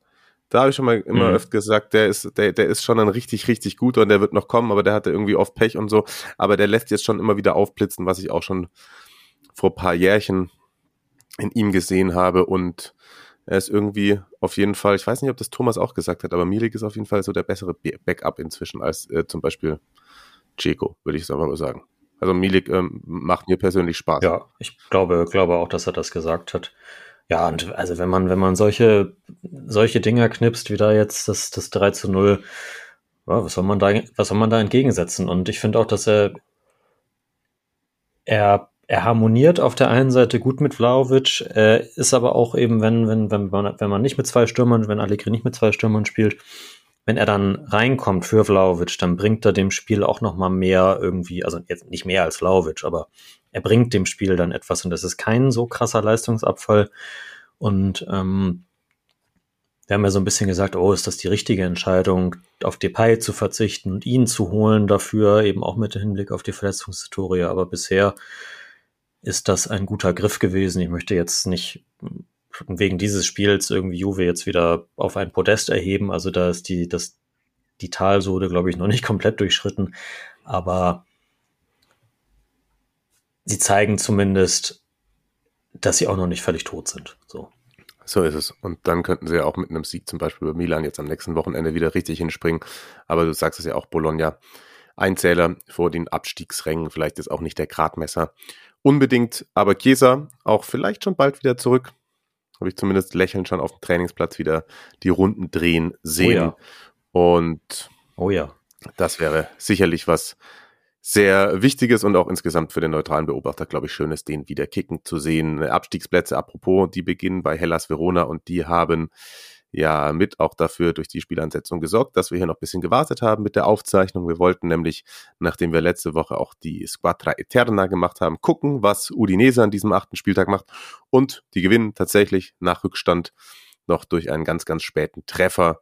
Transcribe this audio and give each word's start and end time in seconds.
Da 0.50 0.60
habe 0.62 0.70
ich 0.70 0.76
schon 0.76 0.86
mal 0.86 1.00
immer 1.02 1.30
mhm. 1.30 1.36
öfter 1.36 1.50
gesagt, 1.50 1.94
der 1.94 2.08
ist, 2.08 2.38
der, 2.38 2.54
der 2.54 2.68
ist 2.68 2.84
schon 2.84 3.00
ein 3.00 3.08
richtig, 3.08 3.48
richtig 3.48 3.78
guter 3.78 4.04
und 4.04 4.10
der 4.10 4.22
wird 4.22 4.34
noch 4.34 4.48
kommen, 4.48 4.72
aber 4.72 4.84
der 4.84 4.94
hatte 4.94 5.10
irgendwie 5.10 5.36
oft 5.36 5.56
Pech 5.56 5.78
und 5.78 5.90
so. 5.90 6.06
Aber 6.38 6.56
der 6.56 6.68
lässt 6.68 6.92
jetzt 6.92 7.04
schon 7.04 7.20
immer 7.20 7.38
wieder 7.38 7.56
aufblitzen, 7.56 8.06
was 8.06 8.20
ich 8.20 8.30
auch 8.30 8.44
schon 8.44 8.68
vor 9.54 9.76
paar 9.76 9.94
Jährchen 9.94 10.52
in 11.40 11.52
ihm 11.52 11.72
gesehen 11.72 12.14
habe. 12.14 12.46
Und 12.46 12.94
er 13.46 13.58
ist 13.58 13.70
irgendwie 13.70 14.20
auf 14.40 14.58
jeden 14.58 14.76
Fall, 14.76 14.96
ich 14.96 15.06
weiß 15.06 15.22
nicht, 15.22 15.32
ob 15.32 15.38
das 15.38 15.50
Thomas 15.50 15.78
auch 15.78 15.94
gesagt 15.94 16.24
hat, 16.24 16.34
aber 16.34 16.46
Milik 16.46 16.76
ist 16.76 16.84
auf 16.84 16.96
jeden 16.96 17.08
Fall 17.08 17.24
so 17.24 17.32
der 17.32 17.44
bessere 17.44 17.74
Backup 17.74 18.40
inzwischen 18.40 18.82
als 18.82 19.10
äh, 19.10 19.26
zum 19.28 19.42
Beispiel 19.42 19.80
Ceco, 20.60 20.96
würde 21.04 21.18
ich 21.18 21.28
mal 21.30 21.56
sagen. 21.58 21.84
Also 22.20 22.34
Milik 22.34 22.70
ähm, 22.70 23.02
macht 23.06 23.48
mir 23.48 23.58
persönlich 23.58 23.98
Spaß. 23.98 24.24
Ja, 24.24 24.46
ich 24.60 24.78
glaube, 24.90 25.26
glaube 25.30 25.56
auch, 25.56 25.68
dass 25.68 25.88
er 25.88 25.94
das 25.94 26.12
gesagt 26.12 26.54
hat. 26.54 26.74
Ja, 27.30 27.48
und 27.48 27.74
also 27.76 27.98
wenn 27.98 28.10
man, 28.10 28.30
wenn 28.30 28.40
man 28.40 28.56
solche, 28.56 29.14
solche 29.42 30.00
Dinger 30.00 30.30
knipst, 30.30 30.70
wie 30.70 30.78
da 30.78 30.92
jetzt 30.94 31.28
das, 31.28 31.50
das 31.50 31.72
3 31.72 31.92
zu 31.92 32.12
0, 32.12 32.44
ja, 33.28 33.44
was 33.44 33.54
soll 33.54 33.64
man 33.64 33.80
da, 33.80 33.94
was 34.16 34.28
soll 34.28 34.38
man 34.38 34.50
da 34.50 34.60
entgegensetzen? 34.60 35.28
Und 35.28 35.50
ich 35.50 35.60
finde 35.60 35.80
auch, 35.80 35.86
dass 35.86 36.08
er, 36.08 36.34
er, 38.26 38.70
er 38.88 39.04
harmoniert 39.04 39.60
auf 39.60 39.74
der 39.74 39.90
einen 39.90 40.12
Seite 40.12 40.40
gut 40.40 40.62
mit 40.62 40.76
Vlaovic, 40.76 41.42
er 41.50 41.98
ist 41.98 42.14
aber 42.14 42.36
auch 42.36 42.56
eben, 42.56 42.82
wenn, 42.82 43.08
wenn, 43.08 43.32
wenn 43.32 43.50
man, 43.50 43.76
wenn 43.80 43.90
man 43.90 44.04
nicht 44.04 44.18
mit 44.18 44.28
zwei 44.28 44.46
Stürmern, 44.46 44.88
wenn 44.88 45.00
Allegri 45.00 45.32
nicht 45.32 45.46
mit 45.46 45.56
zwei 45.56 45.72
Stürmern 45.72 46.06
spielt, 46.06 46.38
wenn 47.06 47.18
er 47.18 47.26
dann 47.26 47.66
reinkommt 47.68 48.26
für 48.26 48.44
Vlaovic, 48.44 48.98
dann 48.98 49.16
bringt 49.16 49.46
er 49.46 49.54
dem 49.54 49.70
Spiel 49.72 50.04
auch 50.04 50.22
noch 50.22 50.36
mal 50.36 50.50
mehr 50.50 50.98
irgendwie, 51.00 51.46
also 51.46 51.60
jetzt 51.68 51.90
nicht 51.90 52.06
mehr 52.06 52.24
als 52.24 52.38
Vlaovic, 52.38 52.84
aber 52.84 53.10
er 53.52 53.62
bringt 53.62 53.94
dem 53.94 54.06
Spiel 54.06 54.36
dann 54.36 54.52
etwas 54.52 54.84
und 54.84 54.92
das 54.92 55.04
ist 55.04 55.18
kein 55.18 55.52
so 55.52 55.68
krasser 55.68 56.02
Leistungsabfall. 56.02 56.90
Und 57.58 58.06
ähm, 58.12 58.66
wir 59.88 59.94
haben 59.94 60.04
ja 60.04 60.10
so 60.10 60.20
ein 60.20 60.26
bisschen 60.26 60.48
gesagt, 60.48 60.76
oh, 60.76 60.94
ist 60.94 61.06
das 61.06 61.18
die 61.18 61.28
richtige 61.28 61.64
Entscheidung, 61.64 62.36
auf 62.64 62.78
Depay 62.78 63.20
zu 63.20 63.34
verzichten 63.34 63.92
und 63.92 64.06
ihn 64.06 64.26
zu 64.26 64.50
holen 64.50 64.88
dafür, 64.88 65.44
eben 65.44 65.64
auch 65.64 65.78
mit 65.78 65.94
Hinblick 65.94 66.32
auf 66.32 66.42
die 66.42 66.54
Verletzungshistorie. 66.54 67.44
Aber 67.44 67.68
bisher 67.68 68.16
ist 69.22 69.48
das 69.48 69.68
ein 69.68 69.86
guter 69.86 70.14
Griff 70.14 70.40
gewesen. 70.40 70.82
Ich 70.82 70.90
möchte 70.90 71.14
jetzt 71.14 71.46
nicht 71.46 71.86
wegen 72.68 72.98
dieses 72.98 73.26
Spiels 73.26 73.70
irgendwie 73.70 73.98
Juve 73.98 74.24
jetzt 74.24 74.46
wieder 74.46 74.88
auf 74.96 75.18
ein 75.18 75.32
Podest 75.32 75.70
erheben. 75.70 76.12
Also 76.12 76.32
da 76.32 76.50
ist 76.50 76.70
die, 76.70 76.88
das, 76.88 77.18
die 77.82 77.90
Talsohle, 77.90 78.50
glaube 78.50 78.70
ich, 78.70 78.78
noch 78.78 78.88
nicht 78.88 79.04
komplett 79.06 79.40
durchschritten. 79.40 79.96
Aber 80.44 81.06
sie 83.46 83.60
zeigen 83.60 83.98
zumindest, 83.98 84.84
dass 85.74 85.98
sie 85.98 86.08
auch 86.08 86.18
noch 86.18 86.28
nicht 86.28 86.42
völlig 86.42 86.64
tot 86.64 86.88
sind. 86.88 87.18
So. 87.28 87.50
So 88.06 88.24
ist 88.24 88.36
es. 88.36 88.52
Und 88.62 88.80
dann 88.84 89.02
könnten 89.02 89.28
sie 89.28 89.36
ja 89.36 89.46
auch 89.46 89.58
mit 89.58 89.72
einem 89.72 89.84
Sieg 89.84 90.08
zum 90.08 90.20
Beispiel 90.20 90.48
über 90.48 90.58
Milan 90.58 90.84
jetzt 90.84 91.00
am 91.00 91.08
nächsten 91.08 91.36
Wochenende 91.36 91.74
wieder 91.74 91.96
richtig 91.96 92.20
hinspringen. 92.20 92.62
Aber 93.08 93.26
du 93.26 93.34
sagst 93.34 93.60
es 93.60 93.66
ja 93.66 93.76
auch, 93.76 93.88
Bologna. 93.88 94.38
Ein 94.96 95.18
Zähler 95.18 95.56
vor 95.68 95.92
den 95.92 96.08
Abstiegsrängen. 96.08 96.90
Vielleicht 96.90 97.20
ist 97.20 97.30
auch 97.30 97.42
nicht 97.42 97.58
der 97.58 97.68
Gradmesser 97.68 98.32
unbedingt. 98.82 99.46
Aber 99.56 99.76
Chiesa 99.78 100.28
auch 100.44 100.64
vielleicht 100.64 101.04
schon 101.04 101.16
bald 101.16 101.40
wieder 101.40 101.58
zurück. 101.58 101.94
Habe 102.60 102.70
ich 102.70 102.78
zumindest 102.78 103.14
lächelnd 103.14 103.48
schon 103.48 103.60
auf 103.60 103.72
dem 103.72 103.82
Trainingsplatz 103.82 104.40
wieder 104.40 104.66
die 105.04 105.10
Runden 105.10 105.52
drehen 105.52 105.94
sehen. 106.04 106.42
Oh 106.42 106.46
ja. 106.46 106.56
Und 107.12 107.90
oh 108.16 108.30
ja. 108.30 108.54
das 108.98 109.20
wäre 109.20 109.48
sicherlich 109.58 110.08
was, 110.08 110.38
sehr 111.08 111.62
Wichtiges 111.62 112.04
und 112.04 112.16
auch 112.16 112.28
insgesamt 112.28 112.74
für 112.74 112.82
den 112.82 112.90
neutralen 112.90 113.28
Beobachter, 113.28 113.68
glaube 113.68 113.86
ich, 113.86 113.94
schön 113.94 114.10
ist, 114.10 114.28
den 114.28 114.50
wieder 114.50 114.66
kicken 114.66 115.02
zu 115.04 115.20
sehen. 115.20 115.62
Abstiegsplätze, 115.62 116.36
apropos, 116.36 116.90
die 116.90 117.04
beginnen 117.04 117.44
bei 117.44 117.56
Hellas 117.60 117.92
Verona 117.92 118.24
und 118.24 118.48
die 118.48 118.66
haben 118.66 119.12
ja 119.76 120.14
mit 120.14 120.40
auch 120.40 120.54
dafür 120.54 120.94
durch 120.94 121.08
die 121.08 121.22
Spielansetzung 121.22 121.80
gesorgt, 121.80 122.16
dass 122.18 122.32
wir 122.32 122.38
hier 122.38 122.48
noch 122.48 122.56
ein 122.56 122.60
bisschen 122.62 122.82
gewartet 122.82 123.22
haben 123.22 123.44
mit 123.44 123.56
der 123.56 123.68
Aufzeichnung. 123.68 124.28
Wir 124.28 124.40
wollten 124.40 124.68
nämlich, 124.68 125.04
nachdem 125.40 125.74
wir 125.74 125.82
letzte 125.82 126.14
Woche 126.14 126.38
auch 126.38 126.54
die 126.54 126.86
Squadra 126.88 127.34
Eterna 127.38 127.88
gemacht 127.88 128.22
haben, 128.22 128.40
gucken, 128.42 128.84
was 128.84 129.12
Udinese 129.12 129.64
an 129.64 129.72
diesem 129.72 129.92
achten 129.92 130.16
Spieltag 130.16 130.48
macht. 130.48 130.66
Und 131.10 131.44
die 131.54 131.62
gewinnen 131.62 131.94
tatsächlich 131.94 132.54
nach 132.60 132.84
Rückstand 132.84 133.34
noch 133.88 134.06
durch 134.06 134.32
einen 134.32 134.46
ganz, 134.46 134.66
ganz 134.66 134.84
späten 134.84 135.26
Treffer, 135.26 135.82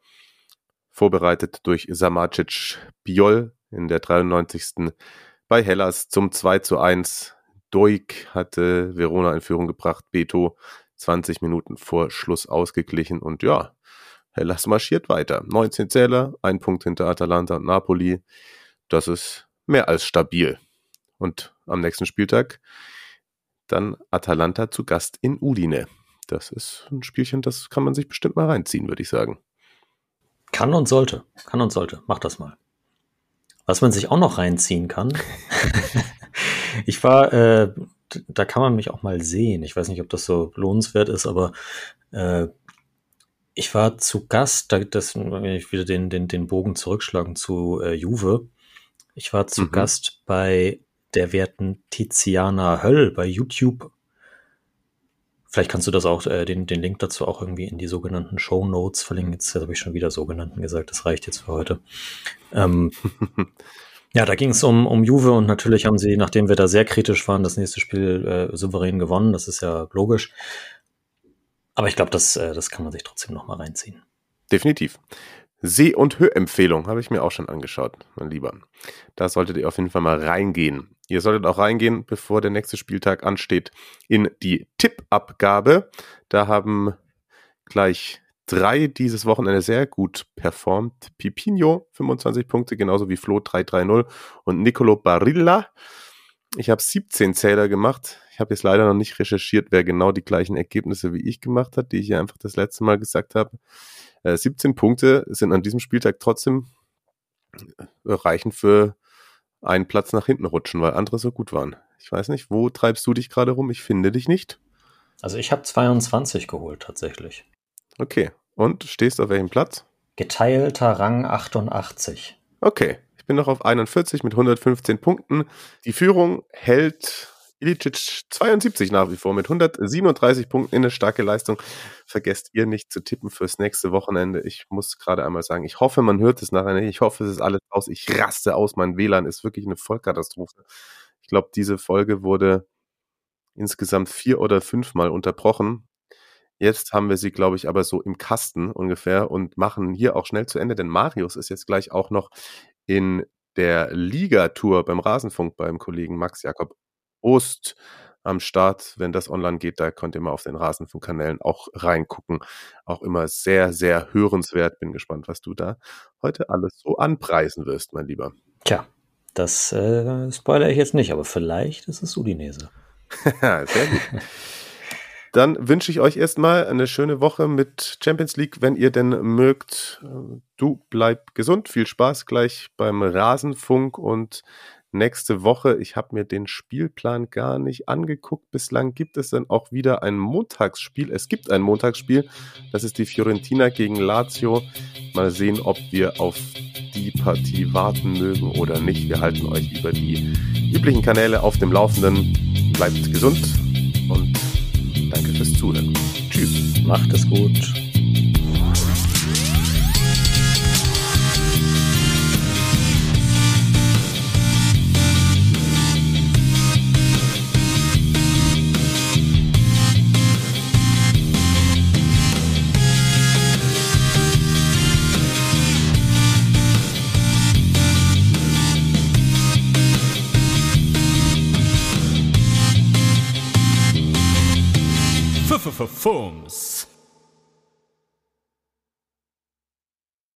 vorbereitet 0.91 1.60
durch 1.64 1.88
Samacic 1.89 2.78
Biol, 3.04 3.54
in 3.72 3.88
der 3.88 4.00
93. 4.00 4.91
bei 5.48 5.64
Hellas 5.64 6.08
zum 6.10 6.32
2 6.32 6.60
zu 6.60 6.80
1. 6.80 7.36
Doik 7.72 8.28
hatte 8.32 8.96
Verona 8.96 9.34
in 9.34 9.41
Führung 9.41 9.66
gebracht, 9.66 10.06
Beto 10.12 10.58
20 11.04 11.41
Minuten 11.41 11.78
vor 11.78 12.10
Schluss 12.10 12.47
ausgeglichen 12.47 13.20
und 13.20 13.43
ja, 13.43 13.76
Hellas 14.32 14.66
marschiert 14.66 15.10
weiter. 15.10 15.43
19 15.45 15.89
Zähler, 15.89 16.34
ein 16.41 16.60
Punkt 16.60 16.84
hinter 16.84 17.06
Atalanta 17.06 17.58
und 17.58 17.66
Napoli. 17.66 18.22
Das 18.89 19.08
ist 19.08 19.47
mehr 19.68 19.88
als 19.88 20.06
stabil. 20.06 20.60
Und 21.20 21.54
am 21.68 21.82
nächsten 21.82 22.06
Spieltag 22.06 22.60
dann 23.68 23.95
Atalanta 24.12 24.72
zu 24.72 24.84
Gast 24.84 25.18
in 25.22 25.38
Udine. 25.39 25.88
Das 26.28 26.51
ist 26.51 26.88
ein 26.91 27.04
Spielchen, 27.04 27.41
das 27.41 27.70
kann 27.70 27.84
man 27.84 27.93
sich 27.93 28.08
bestimmt 28.08 28.36
mal 28.36 28.47
reinziehen, 28.47 28.88
würde 28.88 29.04
ich 29.04 29.10
sagen. 29.10 29.39
Kann 30.51 30.74
und 30.74 30.88
sollte. 30.88 31.24
Kann 31.45 31.62
und 31.62 31.72
sollte. 31.72 32.01
Mach 32.08 32.20
das 32.20 32.39
mal. 32.39 32.58
Was 33.66 33.82
man 33.82 33.91
sich 33.91 34.10
auch 34.10 34.18
noch 34.18 34.38
reinziehen 34.38 34.88
kann. 34.88 35.14
ich 36.86 37.04
war, 37.04 37.32
äh, 37.34 37.74
da 38.28 38.45
kann 38.45 38.61
man 38.61 38.76
mich 38.76 38.89
auch 38.89 39.03
mal 39.03 39.22
sehen. 39.22 39.64
Ich 39.64 39.76
weiß 39.76 39.88
nicht, 39.88 40.01
ob 40.01 40.09
das 40.09 40.26
so 40.26 40.51
lohnenswert 40.55 41.09
ist, 41.09 41.26
aber 41.26 41.53
äh, 42.11 42.47
ich 43.53 43.74
war 43.76 43.97
zu 43.97 44.28
Gast, 44.28 44.72
da 44.72 44.80
das, 44.80 45.16
wenn 45.16 45.45
ich 45.45 45.72
wieder 45.72 45.86
den, 45.86 46.09
den, 46.09 46.28
den 46.28 46.47
Bogen 46.47 46.76
zurückschlagen 46.76 47.36
zu 47.36 47.82
äh, 47.82 47.93
Juve. 47.93 48.47
Ich 49.16 49.32
war 49.34 49.47
zu 49.47 49.64
mhm. 49.64 49.72
Gast 49.72 50.24
bei 50.26 50.80
der 51.14 51.32
werten 51.32 51.84
Tiziana 51.91 52.82
Höll 52.82 53.11
bei 53.11 53.26
YouTube 53.26 53.91
Vielleicht 55.53 55.70
kannst 55.70 55.86
du 55.86 55.91
das 55.91 56.07
auch, 56.07 56.26
äh, 56.26 56.45
den, 56.45 56.66
den 56.66 56.82
Link 56.82 56.97
dazu 56.97 57.28
auch 57.28 57.39
irgendwie 57.39 57.66
in 57.66 57.78
die 57.78 57.86
sogenannten 57.86 58.39
Show 58.39 58.66
Notes 58.66 59.03
verlinken. 59.03 59.34
Jetzt 59.34 59.53
habe 59.53 59.72
ich 59.72 59.78
schon 59.78 59.93
wieder 59.93 60.09
sogenannten 60.09 60.64
gesagt, 60.64 60.89
das 60.89 61.05
reicht 61.05 61.28
jetzt 61.28 61.41
für 61.41 61.51
heute. 61.51 61.80
Ähm, 62.51 62.91
ja, 64.14 64.26
da 64.26 64.36
ging 64.36 64.51
es 64.51 64.64
um, 64.64 64.86
um 64.86 65.03
Juve 65.03 65.32
und 65.32 65.47
natürlich 65.47 65.86
haben 65.86 65.97
sie, 65.97 66.18
nachdem 66.18 66.47
wir 66.47 66.55
da 66.55 66.68
sehr 66.68 66.86
kritisch 66.86 67.28
waren, 67.28 67.43
das 67.43 67.57
nächste 67.57 67.80
Spiel 67.80 68.49
äh, 68.53 68.55
souverän 68.55 68.99
gewonnen. 68.99 69.34
Das 69.34 69.47
ist 69.47 69.61
ja 69.61 69.88
logisch. 69.91 70.32
Aber 71.76 71.88
ich 71.88 71.95
glaube, 71.95 72.11
das, 72.11 72.36
äh, 72.36 72.53
das 72.53 72.70
kann 72.70 72.84
man 72.84 72.91
sich 72.91 73.03
trotzdem 73.03 73.34
noch 73.34 73.47
mal 73.47 73.57
reinziehen. 73.57 74.03
Definitiv. 74.51 74.99
See- 75.61 75.95
und 75.95 76.20
Hörempfehlung 76.20 76.88
habe 76.88 76.99
ich 76.99 77.09
mir 77.09 77.24
auch 77.24 77.32
schon 77.32 77.49
angeschaut, 77.49 77.95
mein 78.16 78.30
Lieber. 78.30 78.53
Da 79.16 79.30
solltet 79.30 79.57
ihr 79.57 79.68
auf 79.68 79.78
jeden 79.78 79.89
Fall 79.89 80.01
mal 80.01 80.24
reingehen. 80.24 80.95
Ihr 81.07 81.22
solltet 81.22 81.45
auch 81.45 81.57
reingehen, 81.57 82.05
bevor 82.05 82.41
der 82.41 82.51
nächste 82.51 82.78
Spieltag 82.78 83.24
ansteht, 83.24 83.72
in 84.07 84.30
die 84.43 84.68
Tippabgabe. 84.78 85.89
Da 86.30 86.47
haben 86.47 86.93
gleich 87.66 88.22
drei 88.46 88.88
dieses 88.88 89.26
Wochenende 89.26 89.62
sehr 89.62 89.86
gut 89.88 90.26
performt. 90.36 91.12
Pipino 91.18 91.88
25 91.91 92.48
Punkte, 92.48 92.78
genauso 92.78 93.10
wie 93.10 93.18
Flo 93.18 93.39
330 93.39 94.06
und 94.44 94.62
Nicolo 94.62 94.96
Barilla. 94.96 95.68
Ich 96.56 96.70
habe 96.70 96.82
17 96.82 97.34
Zähler 97.34 97.68
gemacht. 97.68 98.20
Ich 98.32 98.39
habe 98.39 98.54
jetzt 98.54 98.64
leider 98.64 98.86
noch 98.86 98.94
nicht 98.94 99.18
recherchiert, 99.20 99.68
wer 99.72 99.84
genau 99.84 100.12
die 100.12 100.24
gleichen 100.24 100.56
Ergebnisse 100.56 101.14
wie 101.14 101.28
ich 101.28 101.41
gemacht 101.41 101.78
hat, 101.78 101.91
die 101.91 101.98
ich 101.98 102.08
ja 102.10 102.20
einfach 102.20 102.38
das 102.38 102.56
letzte 102.56 102.84
Mal 102.84 103.00
gesagt 103.00 103.36
habe. 103.36 103.58
17 104.24 104.72
äh, 104.72 104.74
Punkte 104.74 105.26
sind 105.28 105.52
an 105.52 105.64
diesem 105.64 105.80
Spieltag 105.80 106.20
trotzdem 106.20 106.68
äh, 107.54 107.86
reichen 108.06 108.52
für 108.52 108.96
einen 109.62 109.88
Platz 109.88 110.14
nach 110.14 110.26
hinten 110.26 110.46
rutschen, 110.46 110.82
weil 110.82 110.94
andere 110.94 111.20
so 111.20 111.32
gut 111.32 111.54
waren. 111.54 111.76
Ich 112.00 112.12
weiß 112.12 112.30
nicht, 112.30 112.50
wo 112.50 112.70
treibst 112.70 113.06
du 113.08 113.14
dich 113.14 113.30
gerade 113.30 113.52
rum? 113.52 113.72
Ich 113.72 113.82
finde 113.82 114.12
dich 114.12 114.28
nicht. 114.28 114.60
Also 115.22 115.38
ich 115.38 115.52
habe 115.52 115.62
22 115.62 116.48
geholt 116.48 116.82
tatsächlich. 116.82 117.46
Okay. 117.98 118.32
Und 118.56 118.84
stehst 118.84 119.20
auf 119.20 119.30
welchem 119.30 119.50
Platz? 119.50 119.86
Geteilter 120.16 120.91
Rang 120.94 121.26
88. 121.26 122.39
Okay. 122.62 122.98
Ich 123.18 123.26
bin 123.26 123.36
noch 123.38 123.48
auf 123.48 123.64
41 123.64 124.24
mit 124.24 124.34
115 124.34 125.00
Punkten. 125.00 125.46
Die 125.86 125.94
Führung 125.94 126.44
hält 126.52 127.34
Ilicic 127.64 127.96
72 128.30 128.91
nach 128.91 129.10
wie 129.10 129.16
vor 129.16 129.34
mit 129.34 129.46
137 129.46 130.50
Punkten 130.50 130.76
in 130.76 130.82
eine 130.82 130.91
starke 130.91 131.24
Leistung. 131.24 131.62
Vergesst 132.06 132.50
ihr 132.52 132.66
nicht 132.66 132.91
zu 132.91 133.00
tippen 133.00 133.30
fürs 133.30 133.60
nächste 133.60 133.91
Wochenende. 133.91 134.41
Ich 134.41 134.66
muss 134.70 135.00
gerade 135.00 135.26
einmal 135.26 135.44
sagen, 135.44 135.64
ich 135.64 135.80
hoffe, 135.80 136.02
man 136.02 136.20
hört 136.20 136.41
es 136.41 136.52
nachher 136.52 136.74
nicht. 136.74 136.89
Ich 136.89 137.00
hoffe, 137.00 137.24
es 137.24 137.32
ist 137.32 137.41
alles 137.41 137.62
aus. 137.70 137.88
Ich 137.88 138.06
raste 138.20 138.56
aus. 138.56 138.76
Mein 138.76 138.98
WLAN 138.98 139.26
ist 139.26 139.44
wirklich 139.46 139.66
eine 139.66 139.78
Vollkatastrophe. 139.78 140.66
Ich 141.22 141.30
glaube, 141.30 141.50
diese 141.56 141.78
Folge 141.78 142.22
wurde 142.24 142.68
insgesamt 143.56 144.10
vier 144.10 144.41
oder 144.41 144.60
fünfmal 144.60 145.10
unterbrochen. 145.10 145.88
Jetzt 146.60 146.93
haben 146.93 147.10
wir 147.10 147.18
sie, 147.18 147.32
glaube 147.32 147.56
ich, 147.56 147.68
aber 147.68 147.84
so 147.84 148.01
im 148.01 148.18
Kasten 148.18 148.72
ungefähr 148.72 149.32
und 149.32 149.58
machen 149.58 149.93
hier 149.93 150.16
auch 150.16 150.26
schnell 150.26 150.45
zu 150.45 150.60
Ende, 150.60 150.76
denn 150.76 150.88
Marius 150.88 151.36
ist 151.36 151.49
jetzt 151.49 151.68
gleich 151.68 151.91
auch 151.91 152.10
noch 152.10 152.30
in 152.86 153.26
der 153.56 153.93
Liga-Tour 153.93 154.86
beim 154.86 154.99
Rasenfunk 154.99 155.58
beim 155.58 155.78
Kollegen 155.80 156.18
Max 156.18 156.41
Jakob 156.43 156.76
Ost 157.22 157.76
am 158.24 158.39
Start. 158.39 158.95
Wenn 158.97 159.12
das 159.12 159.30
online 159.30 159.58
geht, 159.58 159.80
da 159.80 159.91
könnt 159.91 160.16
ihr 160.16 160.22
mal 160.22 160.32
auf 160.32 160.43
den 160.43 160.56
Rasenfunkkanälen 160.56 161.41
auch 161.41 161.68
reingucken. 161.74 162.39
Auch 162.86 163.01
immer 163.01 163.28
sehr, 163.28 163.74
sehr 163.74 164.14
hörenswert. 164.14 164.80
Bin 164.80 164.93
gespannt, 164.93 165.28
was 165.28 165.41
du 165.41 165.54
da 165.54 165.78
heute 166.22 166.49
alles 166.49 166.80
so 166.80 166.97
anpreisen 166.97 167.66
wirst, 167.66 167.93
mein 167.93 168.08
Lieber. 168.08 168.32
Tja, 168.64 168.88
das 169.34 169.72
äh, 169.74 170.32
spoilere 170.32 170.72
ich 170.72 170.78
jetzt 170.78 170.93
nicht, 170.93 171.12
aber 171.12 171.26
vielleicht 171.26 171.88
ist 171.88 172.01
es 172.01 172.18
Udinese. 172.18 172.70
sehr 173.41 173.66
gut. 173.66 174.22
Dann 175.34 175.58
wünsche 175.68 175.92
ich 175.92 176.00
euch 176.00 176.16
erstmal 176.16 176.68
eine 176.68 176.86
schöne 176.86 177.20
Woche 177.20 177.48
mit 177.48 177.98
Champions 178.04 178.38
League, 178.38 178.62
wenn 178.62 178.76
ihr 178.76 178.92
denn 178.92 179.10
mögt. 179.10 180.06
Du 180.58 180.86
bleib 180.92 181.34
gesund, 181.34 181.70
viel 181.70 181.88
Spaß 181.88 182.28
gleich 182.28 182.68
beim 182.78 183.02
Rasenfunk 183.02 183.98
und 183.98 184.44
nächste 184.92 185.42
Woche. 185.42 185.78
Ich 185.82 185.96
habe 185.96 186.10
mir 186.14 186.24
den 186.24 186.46
Spielplan 186.46 187.32
gar 187.32 187.58
nicht 187.58 187.90
angeguckt. 187.90 188.52
Bislang 188.52 188.94
gibt 188.94 189.18
es 189.18 189.32
dann 189.32 189.50
auch 189.50 189.72
wieder 189.72 190.04
ein 190.04 190.20
Montagsspiel. 190.20 191.12
Es 191.12 191.28
gibt 191.28 191.50
ein 191.50 191.64
Montagsspiel. 191.64 192.30
Das 192.72 192.84
ist 192.84 193.00
die 193.00 193.08
Fiorentina 193.08 193.70
gegen 193.70 193.96
Lazio. 193.96 194.62
Mal 195.16 195.32
sehen, 195.32 195.60
ob 195.62 195.80
wir 195.90 196.22
auf 196.22 196.38
die 196.94 197.12
Partie 197.24 197.74
warten 197.74 198.14
mögen 198.14 198.52
oder 198.52 198.80
nicht. 198.80 199.10
Wir 199.10 199.20
halten 199.20 199.48
euch 199.48 199.80
über 199.80 199.92
die 199.92 200.32
üblichen 200.72 201.02
Kanäle 201.02 201.42
auf 201.42 201.58
dem 201.58 201.72
Laufenden. 201.72 202.72
Bleibt 202.74 203.12
gesund 203.12 203.42
und 203.42 203.72
danke 205.14 205.34
fürs 205.34 205.53
Zuhören. 205.53 205.93
Tschüss. 206.30 206.82
Macht 206.84 207.11
es 207.14 207.28
gut. 207.30 207.93